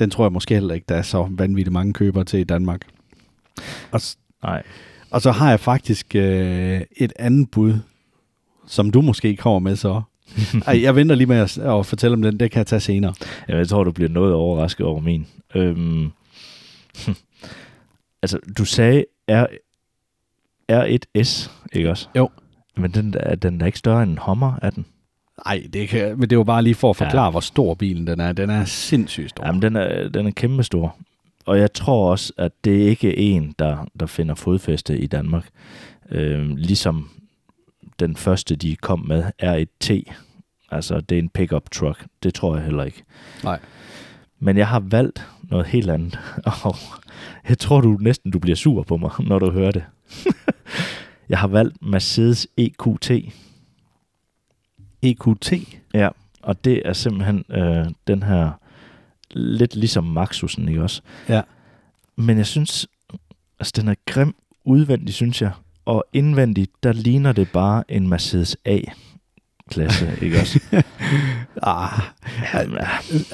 den 0.00 0.10
tror 0.10 0.24
jeg 0.24 0.32
måske 0.32 0.54
heller 0.54 0.74
ikke, 0.74 0.84
der 0.88 0.94
er 0.94 1.02
så 1.02 1.26
vanvittigt 1.30 1.72
mange 1.72 1.92
købere 1.92 2.24
til 2.24 2.40
i 2.40 2.44
Danmark. 2.44 2.80
Og, 3.90 4.00
s- 4.00 4.18
Nej 4.42 4.62
og 5.10 5.22
så 5.22 5.30
har 5.30 5.50
jeg 5.50 5.60
faktisk 5.60 6.14
øh, 6.14 6.80
et 6.96 7.12
andet 7.18 7.50
bud, 7.50 7.74
som 8.66 8.90
du 8.90 9.00
måske 9.00 9.36
kommer 9.36 9.58
med 9.58 9.76
så. 9.76 10.02
Ej, 10.66 10.82
jeg 10.82 10.96
venter 10.96 11.14
lige 11.14 11.26
med 11.26 11.36
at, 11.36 11.58
at 11.58 11.86
fortælle 11.86 12.14
om 12.14 12.22
den, 12.22 12.40
det 12.40 12.50
kan 12.50 12.58
jeg 12.58 12.66
tage 12.66 12.80
senere. 12.80 13.14
Ja, 13.48 13.56
jeg 13.56 13.68
tror, 13.68 13.84
du 13.84 13.92
bliver 13.92 14.10
noget 14.10 14.34
overrasket 14.34 14.86
over 14.86 15.00
min. 15.00 15.26
Øhm, 15.54 16.10
altså, 18.22 18.38
du 18.58 18.64
sagde 18.64 19.04
R, 19.28 19.46
R1S, 20.72 21.50
ikke 21.72 21.90
også? 21.90 22.08
Jo. 22.16 22.30
Men 22.76 22.90
den, 22.90 23.14
er 23.20 23.34
den 23.34 23.60
er 23.60 23.66
ikke 23.66 23.78
større 23.78 24.02
end 24.02 24.10
en 24.10 24.18
Hummer, 24.18 24.58
er 24.62 24.70
den? 24.70 24.86
Nej, 25.46 25.66
det 25.72 25.88
kan, 25.88 26.18
men 26.18 26.30
det 26.30 26.38
var 26.38 26.44
bare 26.44 26.62
lige 26.62 26.74
for 26.74 26.90
at 26.90 26.96
forklare, 26.96 27.24
ja. 27.24 27.30
hvor 27.30 27.40
stor 27.40 27.74
bilen 27.74 28.06
den 28.06 28.20
er. 28.20 28.32
Den 28.32 28.50
er 28.50 28.64
sindssygt 28.64 29.30
stor. 29.30 29.46
Jamen, 29.46 29.62
den 29.62 29.76
er, 29.76 30.08
den 30.08 30.26
er 30.26 30.30
kæmpe 30.30 30.62
stor. 30.62 30.96
Og 31.50 31.58
jeg 31.58 31.72
tror 31.72 32.10
også, 32.10 32.32
at 32.36 32.52
det 32.64 32.70
ikke 32.70 33.08
er 33.08 33.14
en, 33.16 33.54
der, 33.58 33.86
der 34.00 34.06
finder 34.06 34.34
fodfæste 34.34 34.98
i 34.98 35.06
Danmark. 35.06 35.48
Øhm, 36.10 36.56
ligesom 36.56 37.10
den 38.00 38.16
første, 38.16 38.56
de 38.56 38.76
kom 38.76 38.98
med, 39.08 39.24
er 39.38 39.54
et 39.54 39.68
T. 39.80 39.90
Altså, 40.70 41.00
det 41.00 41.14
er 41.14 41.18
en 41.18 41.28
pickup 41.28 41.70
truck. 41.70 42.06
Det 42.22 42.34
tror 42.34 42.56
jeg 42.56 42.64
heller 42.64 42.84
ikke. 42.84 43.04
Nej. 43.44 43.58
Men 44.38 44.56
jeg 44.56 44.68
har 44.68 44.80
valgt 44.80 45.28
noget 45.42 45.66
helt 45.66 45.90
andet. 45.90 46.18
Og 46.64 46.74
jeg 47.48 47.58
tror 47.58 47.80
du 47.80 47.96
næsten, 48.00 48.30
du 48.30 48.38
bliver 48.38 48.56
sur 48.56 48.82
på 48.82 48.96
mig, 48.96 49.10
når 49.18 49.38
du 49.38 49.50
hører 49.50 49.70
det. 49.70 49.84
jeg 51.28 51.38
har 51.38 51.48
valgt 51.48 51.82
Mercedes 51.82 52.48
EQT. 52.56 53.10
EQT. 55.02 55.52
Ja, 55.94 56.08
og 56.42 56.64
det 56.64 56.82
er 56.84 56.92
simpelthen 56.92 57.44
øh, 57.48 57.86
den 58.06 58.22
her, 58.22 58.50
lidt 59.34 59.76
ligesom 59.76 60.04
Maxusen, 60.04 60.68
ikke 60.68 60.82
også? 60.82 61.02
Ja. 61.28 61.40
Men 62.16 62.38
jeg 62.38 62.46
synes, 62.46 62.86
altså 63.58 63.72
den 63.76 63.88
er 63.88 63.94
grim 64.06 64.34
udvendig, 64.64 65.14
synes 65.14 65.42
jeg. 65.42 65.50
Og 65.84 66.04
indvendigt, 66.12 66.70
der 66.82 66.92
ligner 66.92 67.32
det 67.32 67.48
bare 67.52 67.84
en 67.88 68.08
Mercedes 68.08 68.56
A-klasse, 68.64 70.08
ikke 70.22 70.40
også? 70.40 70.60
Ah, 71.62 72.00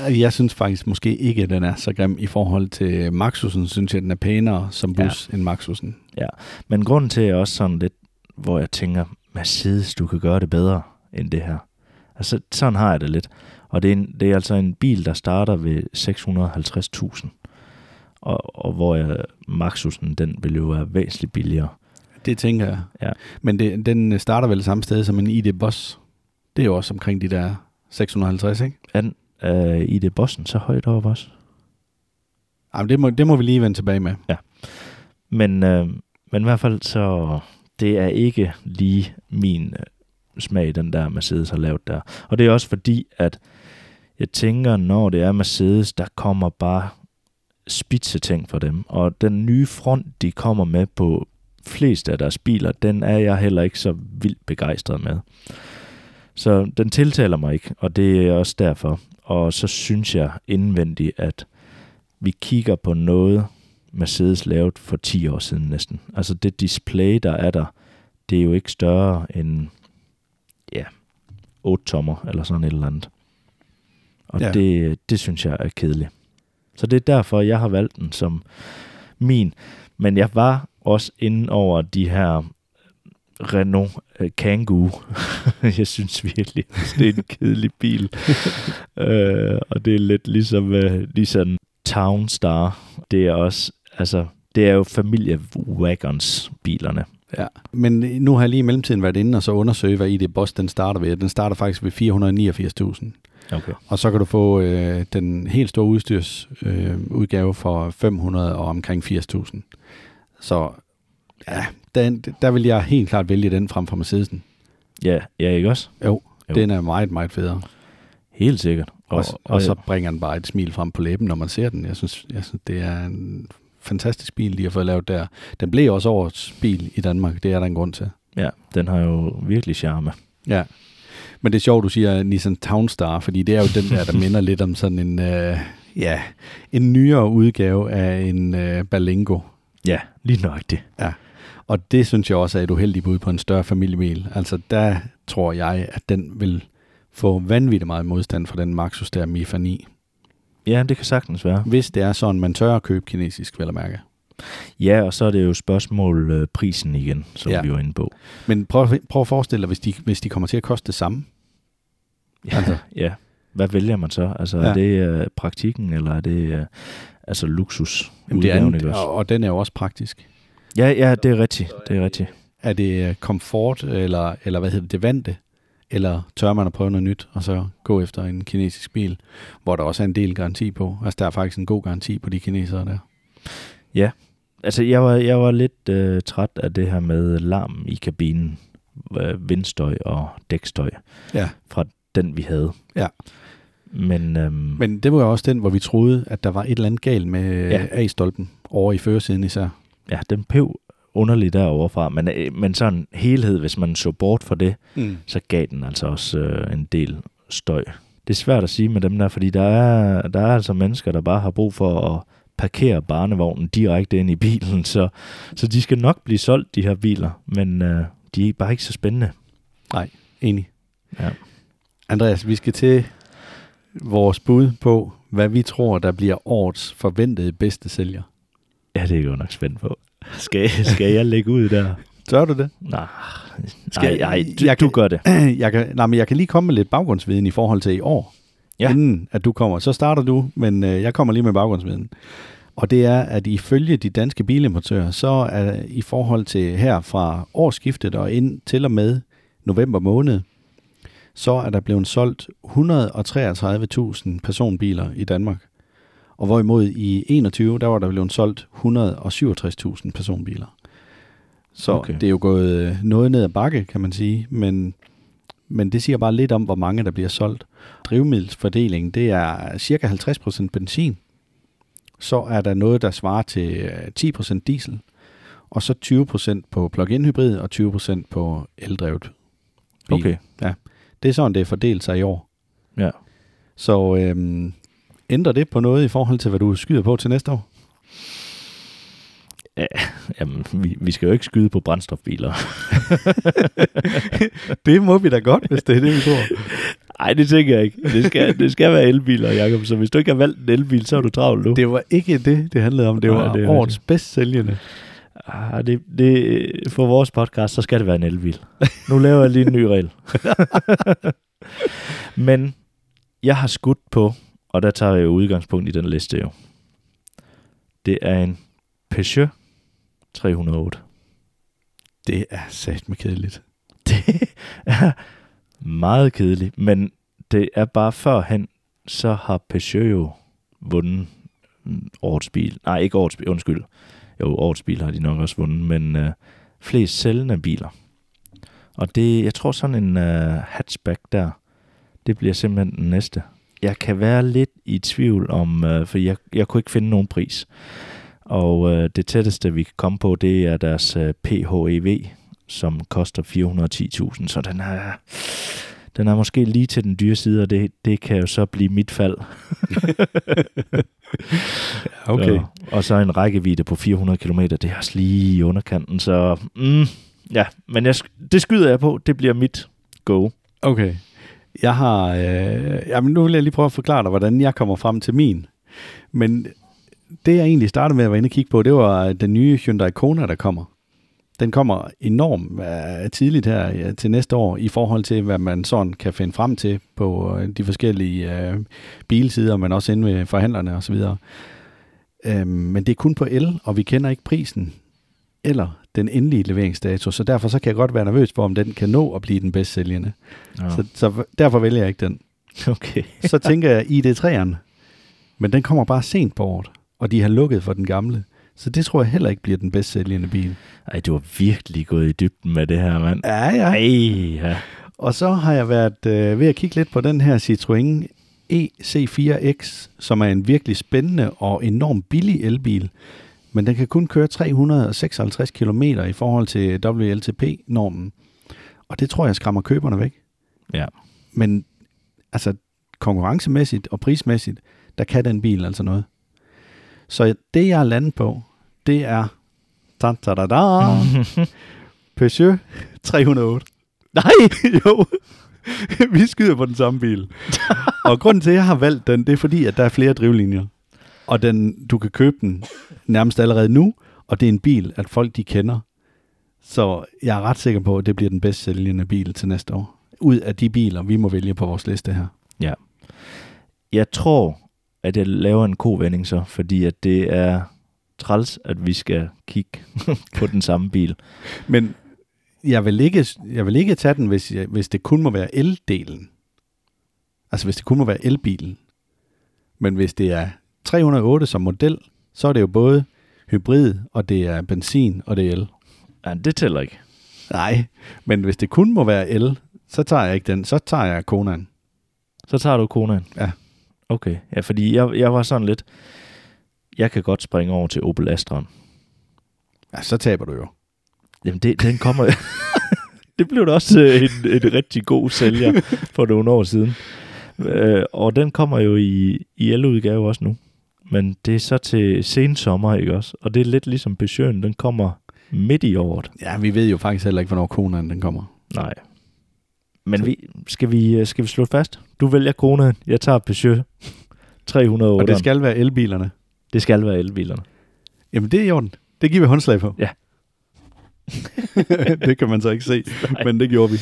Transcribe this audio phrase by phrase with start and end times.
[0.09, 3.67] Øh, Jeg synes faktisk måske ikke, at den er så grim i forhold til Maxusen.
[3.69, 5.35] Synes jeg, den er pænere som bus ja.
[5.35, 5.97] end Maxusen.
[6.69, 7.93] Men grunden til, at jeg også sådan lidt,
[8.37, 10.83] hvor jeg tænker, Mercedes, du kan gøre det bedre
[11.13, 11.59] end det her.
[12.17, 13.29] Altså, sådan har jeg det lidt.
[13.69, 17.29] Og det er, en, det er altså en bil, der starter ved 650.000.
[18.21, 19.17] Og, og hvor jeg,
[19.49, 21.69] Maxusen, den vil jo være væsentligt billigere.
[22.25, 22.81] Det tænker jeg.
[23.03, 23.11] Ja.
[23.43, 25.99] Men det, den starter vel samme sted som en ID Boss.
[26.57, 27.55] Det er jo også omkring de der
[27.91, 28.77] 650, ikke?
[28.95, 31.29] Er den øh, i det bossen så højt op også?
[32.75, 34.15] Jamen, det må, det må vi lige vende tilbage med.
[35.31, 35.89] Men, øh,
[36.33, 37.39] men i hvert fald så,
[37.81, 39.85] det er ikke lige min øh,
[40.39, 42.01] smag, den der Mercedes har lavet der.
[42.29, 43.39] Og det er også fordi, at
[44.19, 46.89] jeg tænker, når det er Mercedes, der kommer bare
[47.67, 48.85] spidse ting for dem.
[48.89, 51.29] Og den nye front, de kommer med på
[51.67, 55.19] flest af deres biler, den er jeg heller ikke så vildt begejstret med.
[56.35, 59.01] Så den tiltaler mig ikke, og det er også derfor.
[59.23, 61.47] Og så synes jeg indvendigt, at
[62.21, 63.47] vi kigger på noget,
[63.93, 66.01] Mercedes lavet for 10 år siden næsten.
[66.15, 67.65] Altså det display, der er der,
[68.31, 69.69] det er jo ikke større end
[70.73, 70.85] ja,
[71.63, 73.11] 8 tommer eller sådan et eller andet.
[74.37, 74.53] Og ja.
[74.53, 76.11] Det, det synes jeg er kedeligt.
[76.77, 78.43] Så det er derfor, jeg har valgt den som
[79.19, 79.55] min.
[79.99, 82.43] Men jeg var også inde over de her
[83.41, 84.91] Renault uh, Kangoo.
[85.79, 86.65] jeg synes virkelig,
[86.99, 88.09] det er en kedelig bil.
[88.97, 92.79] uh, og det er lidt ligesom, uh, ligesom Town Star.
[93.11, 97.05] Det er også, altså, det er jo familie wagons bilerne.
[97.39, 97.47] Ja.
[97.73, 100.53] Men nu har jeg lige i mellemtiden været inde og så undersøge, hvad ID Boss
[100.53, 101.17] den starter ved.
[101.17, 101.93] Den starter faktisk ved
[102.95, 103.11] 489.000.
[103.53, 103.73] Okay.
[103.89, 109.05] Og så kan du få øh, den helt store udstyrsudgave øh, for 500 og omkring
[109.05, 109.61] 80.000.
[110.41, 110.71] Så
[111.49, 114.43] ja, den, der vil jeg helt klart vælge den frem for Mercedesen.
[115.05, 115.89] Ja, ja, ikke også?
[116.05, 116.55] Jo, Jo.
[116.55, 117.61] den er meget, meget federe.
[118.33, 118.91] Helt sikkert.
[119.09, 121.69] Og, og, og så bringer den bare et smil frem på læben, når man ser
[121.69, 121.87] den.
[121.87, 123.47] Jeg synes, jeg synes det er en
[123.81, 125.27] fantastisk bil, de har fået lavet der.
[125.61, 127.43] Den blev også årets bil i Danmark.
[127.43, 128.11] Det er der en grund til.
[128.37, 130.13] Ja, den har jo virkelig charme.
[130.47, 130.63] Ja.
[131.41, 134.19] Men det er sjovt, du siger Nissan Townstar, fordi det er jo den der, der
[134.25, 135.59] minder lidt om sådan en, øh,
[135.97, 136.21] ja,
[136.73, 139.39] en nyere udgave af en øh, Balengo.
[139.87, 140.85] Ja, lige nøjagtigt.
[141.67, 144.27] Og det synes jeg også er et uheldigt bud på en større familiebil.
[144.35, 146.65] Altså der tror jeg, at den vil
[147.13, 149.87] få vanvittigt meget modstand fra den Maxus der Mifa 9.
[150.67, 151.63] Ja, det kan sagtens være.
[151.67, 154.01] Hvis det er sådan, man tør at købe kinesisk, vel at mærke.
[154.81, 157.57] Ja, og så er det jo spørgsmål øh, prisen igen, som ja.
[157.57, 157.63] Ja.
[157.63, 158.11] vi var inde på.
[158.47, 160.95] Men prøv, prøv at forestille dig, hvis de, hvis de kommer til at koste det
[160.95, 161.25] samme.
[162.53, 162.77] Ja, Altså.
[162.97, 163.13] ja.
[163.53, 164.33] Hvad vælger man så?
[164.39, 164.63] Altså, ja.
[164.63, 164.71] Ja.
[164.71, 166.65] er det øh, praktikken, eller er det øh,
[167.29, 168.13] altså luksus?
[168.29, 169.01] Jamen, det er, også?
[169.01, 170.29] og, og den er jo også praktisk.
[170.77, 171.73] Ja, ja, det er rigtigt.
[171.89, 172.35] Det er rigtigt.
[172.63, 175.37] Er det øh, komfort, eller, eller hvad hedder det, det vante?
[175.91, 179.17] Eller tør man at prøve noget nyt, og så gå efter en kinesisk bil,
[179.65, 180.99] hvor der også er en del garanti på?
[181.05, 182.99] Altså, der er faktisk en god garanti på de kinesere der.
[184.67, 188.59] Altså, jeg var, jeg var lidt øh, træt af det her med larm i kabinen.
[189.21, 190.91] Øh, vindstøj og dækstøj
[191.35, 191.49] Ja.
[191.71, 192.73] fra den, vi havde.
[192.97, 193.07] Ja.
[193.93, 196.71] Men, øhm, Men det var jo også den, hvor vi troede, at der var et
[196.71, 197.81] eller andet galt med Ja.
[197.83, 197.87] ja.
[197.91, 199.69] A-stolpen over i førersiden især.
[200.11, 200.81] ja, den pev
[201.15, 202.09] underligt derovre fra.
[202.09, 205.17] Men, øh, men sådan helhed, hvis man så bort fra det, Mm.
[205.27, 207.17] så gav den altså også øh, en del
[207.49, 207.85] støj.
[208.27, 211.13] Det er svært at sige med dem der, fordi der er, der er altså mennesker,
[211.13, 212.23] der bare har brug for at
[212.59, 215.09] parkere barnevognen direkte ind i bilen, så,
[215.57, 218.85] så de skal nok blive solgt, de her biler, men øh, de er bare ikke
[218.85, 219.31] så spændende.
[220.41, 220.69] Enig.
[221.21, 221.31] Ja.
[222.09, 223.07] Andreas, vi skal til
[223.95, 228.23] vores bud på, hvad vi tror, der bliver årets forventede bedste sælger.
[228.97, 229.99] Ja, det er godt nok spændt på.
[230.39, 231.95] Skal, skal jeg lægge ud der?
[232.29, 232.71] Tør du det?
[232.81, 233.07] Nej,
[233.93, 235.21] Skal- nej, nej du, jeg du gør det.
[235.63, 238.01] Jeg kan, nej, men jeg kan lige komme med lidt baggrundsviden i forhold til i
[238.01, 238.35] år.
[238.81, 238.91] Ja.
[238.91, 239.79] Inden at du kommer.
[239.79, 242.11] Så starter du, men øh, jeg kommer lige med baggrundsviden.
[242.77, 247.49] Og det er, at ifølge de danske bilimportører, så er i forhold til her fra
[247.55, 249.21] årsskiftet og ind til og med
[249.65, 250.41] november måned,
[251.35, 255.59] så er der blevet solgt 133.000 personbiler i Danmark.
[256.37, 260.77] Og hvorimod i 21, der var der blevet solgt 167.000 personbiler.
[261.75, 262.15] Så Okay.
[262.15, 264.95] det er jo gået øh, noget ned ad bakke, kan man sige, men,
[265.69, 267.67] men det siger bare lidt om, hvor mange der bliver solgt.
[268.05, 271.17] Drivmiddelsfordelingen, det er cirka 50% benzin.
[272.19, 275.01] Så er der noget, der svarer til øh, 10% diesel,
[275.71, 275.95] og så
[276.61, 279.31] 20% på plug-in hybrid og 20% på eldrevet
[280.09, 280.15] bil.
[280.15, 280.37] Okay,
[281.23, 282.51] Det er sådan, det er fordelt sig i år.
[282.99, 283.11] ja.
[283.79, 284.73] Så øhm,
[285.31, 287.69] ændrer det på noget i forhold til, hvad du skyder på til næste år?
[290.41, 292.53] Jamen, vi, vi skal jo ikke skyde på brændstofbiler.
[294.87, 296.57] det må vi da godt, hvis det er det, vi tror.
[297.21, 298.03] Nej, det tænker jeg ikke.
[298.03, 299.85] Det skal, det skal være elbiler, Jacob.
[299.85, 301.73] Så hvis du ikke har valgt en elbil, så er du travlt nu.
[301.73, 303.21] Det var ikke det, det handlede om.
[303.21, 304.79] Det Nej, var det er årets bedst sælgende.
[305.47, 308.59] Ah, det, det, for vores podcast, så skal det være en elbil.
[309.09, 310.11] Nu laver jeg lige en ny regel.
[312.47, 312.75] Men
[313.43, 314.33] jeg har skudt på,
[314.69, 316.51] og der tager jeg jo udgangspunkt i den liste jo.
[318.07, 318.59] Det er en
[319.11, 319.49] Peugeot
[320.37, 320.99] 308.
[322.27, 323.63] Det er sat med kedeligt.
[324.09, 324.53] Det
[324.87, 325.13] er
[325.81, 327.13] meget kedeligt, men
[327.51, 328.69] det er bare førhen,
[329.07, 330.31] så har Peugeot jo
[330.81, 331.27] vundet
[332.23, 332.79] årets bil.
[332.85, 333.85] Nej, ikke årets bil, undskyld.
[334.41, 336.31] Jo, årets bil har de nok også vundet, men øh,
[336.81, 337.89] flest sælgende biler.
[338.97, 341.51] Og det, jeg tror sådan en øh, hatchback der,
[342.27, 343.43] det bliver simpelthen den næste.
[343.83, 347.27] Jeg kan være lidt i tvivl om, øh, for jeg, jeg kunne ikke finde nogen
[347.27, 347.67] pris.
[348.47, 352.19] Og øh, det tætteste, vi kan komme på, det er deres øh, PHEV,
[352.69, 355.13] som koster 410.000, så den er,
[356.17, 358.89] Den er måske lige til den dyre side, og det, det kan jo så blive
[358.89, 359.37] mit fald.
[362.27, 362.59] Okay.
[362.59, 366.57] Så, og så en rækkevidde på 400 km, det er også lige i underkanten, så
[366.77, 367.05] mm,
[367.55, 368.15] ja, men jeg,
[368.53, 369.89] det skyder jeg på, det bliver mit
[370.25, 370.51] go.
[370.83, 371.15] Okay.
[371.83, 372.27] Jeg har...
[372.29, 375.35] Øh, jamen, nu vil jeg lige prøve at forklare dig, hvordan jeg kommer frem til
[375.35, 375.67] min.
[376.33, 376.67] Men
[377.47, 379.77] det, jeg egentlig startede med at være inde og kigge på, det var den nye
[379.77, 380.85] Hyundai Kona, der kommer.
[381.61, 385.85] Den kommer enormt øh, tidligt her ja, til næste år, i forhold til, hvad man
[385.85, 388.77] sådan kan finde frem til på øh, de forskellige øh,
[389.29, 391.17] bilsider, men også inde ved forhandlerne osv.
[392.47, 394.93] Øhm, men det er kun på el, og vi kender ikke prisen
[395.67, 398.93] eller den endelige leveringsdato, så derfor så kan jeg godt være nervøs for, om den
[398.93, 400.33] kan nå at blive den bedst sælgende.
[400.79, 400.91] Ja.
[400.91, 402.41] Så, så derfor vælger jeg ikke den.
[402.87, 403.23] Okay.
[403.45, 404.75] Så tænker jeg ID3'eren,
[405.59, 408.45] men den kommer bare sent på året, og de har lukket for den gamle.
[408.77, 410.77] Så det tror jeg heller ikke bliver den bedst sælgende bil.
[411.07, 413.41] Ej, du har virkelig gået i dybden med det her, mand.
[413.45, 413.89] Ja, ja.
[413.89, 413.99] Ej,
[414.55, 414.77] ja.
[415.19, 418.27] Og så har jeg været øh, ved at kigge lidt på den her Citroën
[418.73, 423.11] EC4X, som er en virkelig spændende og enormt billig elbil.
[423.73, 428.33] Men den kan kun køre 356 km i forhold til WLTP-normen.
[429.09, 430.35] Og det tror jeg skræmmer køberne væk.
[430.95, 431.07] Ja.
[431.53, 431.85] Men
[432.53, 432.75] altså
[433.19, 434.81] konkurrencemæssigt og prismæssigt,
[435.19, 436.25] der kan den bil altså noget.
[437.29, 438.63] Så det jeg er landet på,
[439.07, 439.47] det er
[440.23, 440.77] da, da, da, da,
[442.37, 442.79] Peugeot
[443.23, 443.87] 308.
[444.35, 444.53] Nej!
[445.05, 445.25] jo,
[446.39, 447.49] vi skyder på den samme bil.
[448.25, 450.33] og grunden til, at jeg har valgt den, det er fordi, at der er flere
[450.33, 450.87] drivlinjer.
[451.47, 452.85] Og den, du kan købe den
[453.27, 454.15] nærmest allerede nu,
[454.47, 456.01] og det er en bil, at folk de kender.
[456.83, 459.95] Så jeg er ret sikker på, at det bliver den bedst sælgende bil til næste
[459.95, 460.19] år.
[460.41, 462.47] Ud af de biler, vi må vælge på vores liste her.
[462.81, 462.93] Ja.
[464.13, 464.79] Jeg tror,
[465.27, 467.83] at jeg laver en kovending så, fordi at det er
[468.39, 470.01] træls, at vi skal kigge
[470.59, 471.35] på den samme bil.
[471.89, 472.15] Men
[472.85, 475.75] jeg vil ikke, jeg vil ikke tage den, hvis, jeg, hvis det kun må være
[475.75, 476.49] el-delen.
[477.73, 478.99] Altså hvis det kun må være elbilen.
[479.99, 480.69] Men hvis det er
[481.05, 482.19] 308 som model,
[482.55, 483.25] så er det jo både
[483.71, 485.87] hybrid, og det er benzin, og det er el.
[486.47, 487.19] Ja, det tæller ikke.
[487.71, 488.05] Nej,
[488.45, 490.85] men hvis det kun må være el, så tager jeg ikke den.
[490.85, 491.89] Så tager jeg Konan.
[492.69, 493.47] Så tager du konaen?
[493.57, 493.71] Ja.
[494.29, 496.05] Okay, ja, fordi jeg, jeg var sådan lidt,
[497.19, 498.87] jeg kan godt springe over til Opel Astraen.
[500.17, 500.87] Ja, så taber du jo.
[501.65, 502.45] Jamen, det, den kommer...
[503.59, 506.01] det blev da også øh, en, en rigtig god sælger
[506.35, 507.15] for nogle år siden.
[507.79, 510.77] Øh, og den kommer jo i, i el-udgave også nu.
[511.31, 513.57] Men det er så til sensommer, ikke også?
[513.61, 515.31] Og det er lidt ligesom Peugeot'en, den kommer
[515.71, 516.51] midt i året.
[516.63, 518.77] Ja, vi ved jo faktisk heller ikke, hvornår Konan den kommer.
[518.95, 519.15] Nej.
[520.27, 522.21] Men vi, skal, vi, øh, skal vi slå fast?
[522.41, 523.99] Du vælger kronen, jeg tager Peugeot
[524.87, 525.43] 308.
[525.43, 526.51] Og det skal være elbilerne.
[526.93, 527.83] det skal være elbilerne.
[528.53, 529.15] Jamen, det er i orden.
[529.41, 530.15] Det giver vi håndslag på.
[530.19, 530.29] Ja.
[532.47, 533.65] det kan man så ikke se, Nej.
[533.65, 534.19] men det gjorde vi.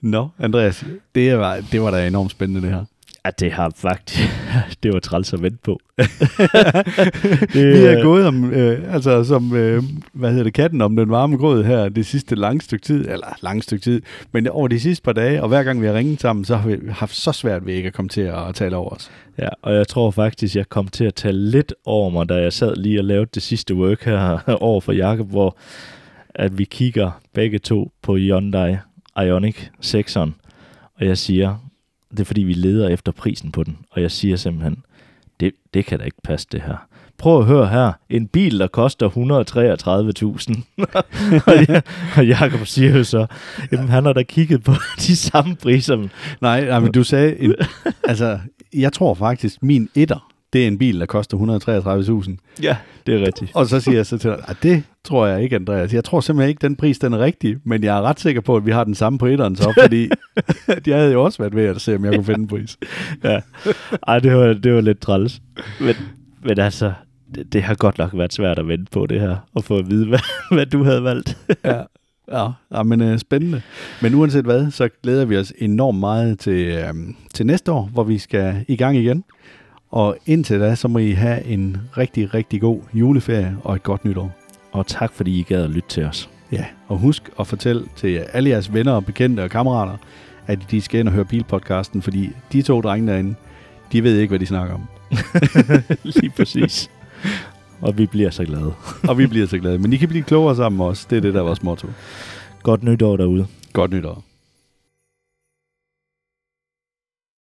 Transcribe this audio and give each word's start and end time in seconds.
Nå, 0.00 0.28
Andreas, 0.38 0.84
det 1.14 1.38
var, 1.38 1.64
det 1.72 1.82
var 1.82 1.90
da 1.90 2.06
enormt 2.06 2.30
spændende 2.30 2.62
det 2.62 2.70
her. 2.70 2.84
Ja, 3.26 3.30
det 3.30 3.52
har 3.52 3.72
faktisk... 3.76 4.20
det 4.82 4.92
var 4.92 5.00
træls 5.00 5.32
at 5.32 5.42
vente 5.42 5.58
på. 5.62 5.80
det, 5.98 7.54
vi 7.54 7.84
er 7.84 8.02
gået 8.02 8.26
om, 8.26 8.52
øh, 8.52 8.94
altså 8.94 9.24
som, 9.24 9.56
øh, 9.56 9.82
hvad 10.12 10.30
hedder 10.30 10.44
det, 10.44 10.54
katten 10.54 10.80
om 10.80 10.96
den 10.96 11.10
varme 11.10 11.36
grød 11.36 11.64
her 11.64 11.88
det 11.88 12.06
sidste 12.06 12.34
lange 12.34 12.60
stykke 12.60 12.84
tid, 12.84 13.08
eller 13.08 13.38
lange 13.42 13.62
stykke 13.62 13.82
tid, 13.82 14.02
men 14.32 14.48
over 14.48 14.68
de 14.68 14.80
sidste 14.80 15.02
par 15.02 15.12
dage, 15.12 15.42
og 15.42 15.48
hver 15.48 15.62
gang 15.62 15.82
vi 15.82 15.86
har 15.86 15.94
ringet 15.94 16.20
sammen, 16.20 16.44
så 16.44 16.56
har 16.56 16.68
vi 16.68 16.78
haft 16.88 17.14
så 17.14 17.32
svært 17.32 17.66
ved 17.66 17.74
ikke 17.74 17.86
at 17.86 17.92
komme 17.92 18.08
til 18.08 18.20
at 18.20 18.54
tale 18.54 18.76
over 18.76 18.90
os. 18.90 19.10
Ja, 19.38 19.48
og 19.62 19.74
jeg 19.74 19.88
tror 19.88 20.10
faktisk, 20.10 20.56
jeg 20.56 20.68
kom 20.68 20.88
til 20.88 21.04
at 21.04 21.14
tale 21.14 21.50
lidt 21.50 21.74
over 21.84 22.10
mig, 22.10 22.28
da 22.28 22.34
jeg 22.34 22.52
sad 22.52 22.76
lige 22.76 23.00
og 23.00 23.04
lavede 23.04 23.30
det 23.34 23.42
sidste 23.42 23.74
work 23.74 24.04
her 24.04 24.38
over 24.60 24.80
for 24.80 24.92
Jakob, 24.92 25.30
hvor 25.30 25.56
at 26.34 26.58
vi 26.58 26.64
kigger 26.64 27.20
begge 27.34 27.58
to 27.58 27.92
på 28.02 28.16
Hyundai 28.16 28.76
Ioniq 29.18 29.56
6'eren, 29.84 30.30
og 30.94 31.06
jeg 31.06 31.18
siger, 31.18 31.65
det 32.10 32.20
er 32.20 32.24
fordi, 32.24 32.42
vi 32.42 32.52
leder 32.52 32.88
efter 32.88 33.12
prisen 33.12 33.52
på 33.52 33.64
den, 33.64 33.78
og 33.90 34.02
jeg 34.02 34.10
siger 34.10 34.36
simpelthen, 34.36 34.84
det, 35.40 35.52
det 35.74 35.86
kan 35.86 35.98
da 35.98 36.04
ikke 36.04 36.22
passe 36.24 36.46
det 36.52 36.62
her. 36.62 36.86
Prøv 37.18 37.38
at 37.38 37.46
høre 37.46 37.68
her, 37.68 37.92
en 38.10 38.26
bil, 38.26 38.58
der 38.58 38.66
koster 38.66 39.08
133.000. 39.08 39.16
og, 41.46 41.68
ja, 41.68 41.80
og 42.16 42.26
Jacob 42.26 42.66
siger 42.66 42.96
jo 42.96 43.04
så, 43.04 43.26
jamen 43.72 43.88
han 43.88 44.04
har 44.04 44.12
da 44.12 44.22
kigget 44.22 44.64
på 44.64 44.72
de 45.06 45.16
samme 45.16 45.56
priser. 45.56 46.08
Nej, 46.40 46.64
nej 46.64 46.80
men 46.80 46.92
du 46.92 47.04
sagde, 47.04 47.40
en, 47.40 47.54
altså, 48.08 48.38
jeg 48.74 48.92
tror 48.92 49.14
faktisk, 49.14 49.62
min 49.62 49.88
etter, 49.94 50.25
det 50.52 50.62
er 50.62 50.66
en 50.66 50.78
bil, 50.78 51.00
der 51.00 51.06
koster 51.06 51.36
133.000. 52.28 52.60
Ja, 52.62 52.76
det 53.06 53.14
er 53.14 53.26
rigtigt. 53.26 53.50
Og 53.54 53.66
så 53.66 53.80
siger 53.80 53.96
jeg 53.96 54.06
så 54.06 54.18
til 54.18 54.30
dig, 54.30 54.38
"Ej, 54.48 54.54
det 54.62 54.82
tror 55.04 55.26
jeg 55.26 55.42
ikke, 55.42 55.56
Andreas. 55.56 55.94
Jeg 55.94 56.04
tror 56.04 56.20
simpelthen 56.20 56.48
ikke, 56.48 56.60
den 56.62 56.76
pris 56.76 56.98
den 56.98 57.12
er 57.12 57.18
rigtig, 57.18 57.56
men 57.64 57.84
jeg 57.84 57.96
er 57.98 58.02
ret 58.02 58.20
sikker 58.20 58.40
på, 58.40 58.56
at 58.56 58.66
vi 58.66 58.70
har 58.70 58.84
den 58.84 58.94
samme 58.94 59.18
på 59.18 59.26
etteren 59.26 59.56
så, 59.56 59.72
fordi 59.82 60.08
jeg 60.86 60.96
havde 60.98 61.12
jo 61.12 61.24
også 61.24 61.38
været 61.38 61.54
ved 61.56 61.64
at 61.64 61.80
se, 61.80 61.94
om 61.96 62.04
jeg 62.04 62.14
kunne 62.14 62.24
finde 62.24 62.40
en 62.40 62.46
pris. 62.48 62.76
ja. 63.24 63.40
Ej, 64.08 64.18
det 64.18 64.36
var, 64.36 64.52
det 64.52 64.74
var 64.74 64.80
lidt 64.80 65.00
træls. 65.00 65.40
Men, 65.80 65.94
men 66.44 66.58
altså, 66.58 66.92
det, 67.34 67.52
det 67.52 67.62
har 67.62 67.74
godt 67.74 67.98
nok 67.98 68.10
været 68.14 68.32
svært 68.32 68.58
at 68.58 68.68
vente 68.68 68.90
på 68.92 69.06
det 69.06 69.20
her, 69.20 69.36
og 69.54 69.64
få 69.64 69.78
at 69.78 69.90
vide, 69.90 70.06
hvad, 70.08 70.18
hvad 70.50 70.66
du 70.66 70.84
havde 70.84 71.04
valgt. 71.04 71.36
Ja, 71.64 71.82
ja, 72.32 72.48
ja 72.74 72.82
men 72.82 73.00
øh, 73.02 73.18
spændende. 73.18 73.62
Men 74.02 74.14
uanset 74.14 74.44
hvad, 74.44 74.70
så 74.70 74.88
glæder 75.02 75.24
vi 75.24 75.36
os 75.36 75.52
enormt 75.58 75.98
meget 75.98 76.38
til, 76.38 76.66
øh, 76.66 76.94
til 77.34 77.46
næste 77.46 77.72
år, 77.72 77.90
hvor 77.92 78.04
vi 78.04 78.18
skal 78.18 78.64
i 78.68 78.76
gang 78.76 78.96
igen. 78.96 79.24
Og 79.96 80.16
indtil 80.26 80.60
da, 80.60 80.74
så 80.74 80.88
må 80.88 80.98
I 80.98 81.10
have 81.10 81.44
en 81.44 81.76
rigtig, 81.98 82.34
rigtig 82.34 82.60
god 82.60 82.80
juleferie 82.94 83.56
og 83.64 83.74
et 83.74 83.82
godt 83.82 84.04
nytår. 84.04 84.36
Og 84.72 84.86
tak, 84.86 85.12
fordi 85.12 85.38
I 85.38 85.42
gad 85.42 85.64
at 85.64 85.70
lytte 85.70 85.88
til 85.88 86.04
os. 86.04 86.30
Ja, 86.52 86.64
og 86.88 86.98
husk 86.98 87.30
at 87.40 87.46
fortælle 87.46 87.84
til 87.96 88.16
alle 88.32 88.50
jeres 88.50 88.74
venner 88.74 88.92
og 88.92 89.04
bekendte 89.04 89.40
og 89.40 89.50
kammerater, 89.50 89.96
at 90.46 90.58
de 90.70 90.80
skal 90.80 91.00
ind 91.00 91.08
og 91.08 91.14
høre 91.14 91.24
bilpodcasten, 91.24 92.02
fordi 92.02 92.30
de 92.52 92.62
to 92.62 92.80
drenge 92.80 93.12
derinde, 93.12 93.34
de 93.92 94.02
ved 94.02 94.18
ikke, 94.18 94.30
hvad 94.30 94.38
de 94.38 94.46
snakker 94.46 94.74
om. 94.74 94.82
Lige 96.14 96.30
præcis. 96.36 96.90
Og 97.80 97.98
vi 97.98 98.06
bliver 98.06 98.30
så 98.30 98.44
glade. 98.44 98.72
Og 99.08 99.18
vi 99.18 99.26
bliver 99.26 99.46
så 99.46 99.58
glade. 99.58 99.78
Men 99.78 99.92
I 99.92 99.96
kan 99.96 100.08
blive 100.08 100.24
klogere 100.24 100.56
sammen 100.56 100.76
med 100.76 100.86
os. 100.86 101.04
Det 101.04 101.16
er 101.16 101.20
det, 101.20 101.34
der 101.34 101.40
er 101.40 101.44
vores 101.44 101.62
motto. 101.62 101.88
Godt 102.62 102.82
nytår 102.82 103.16
derude. 103.16 103.46
Godt 103.72 103.90
nytår. 103.90 104.24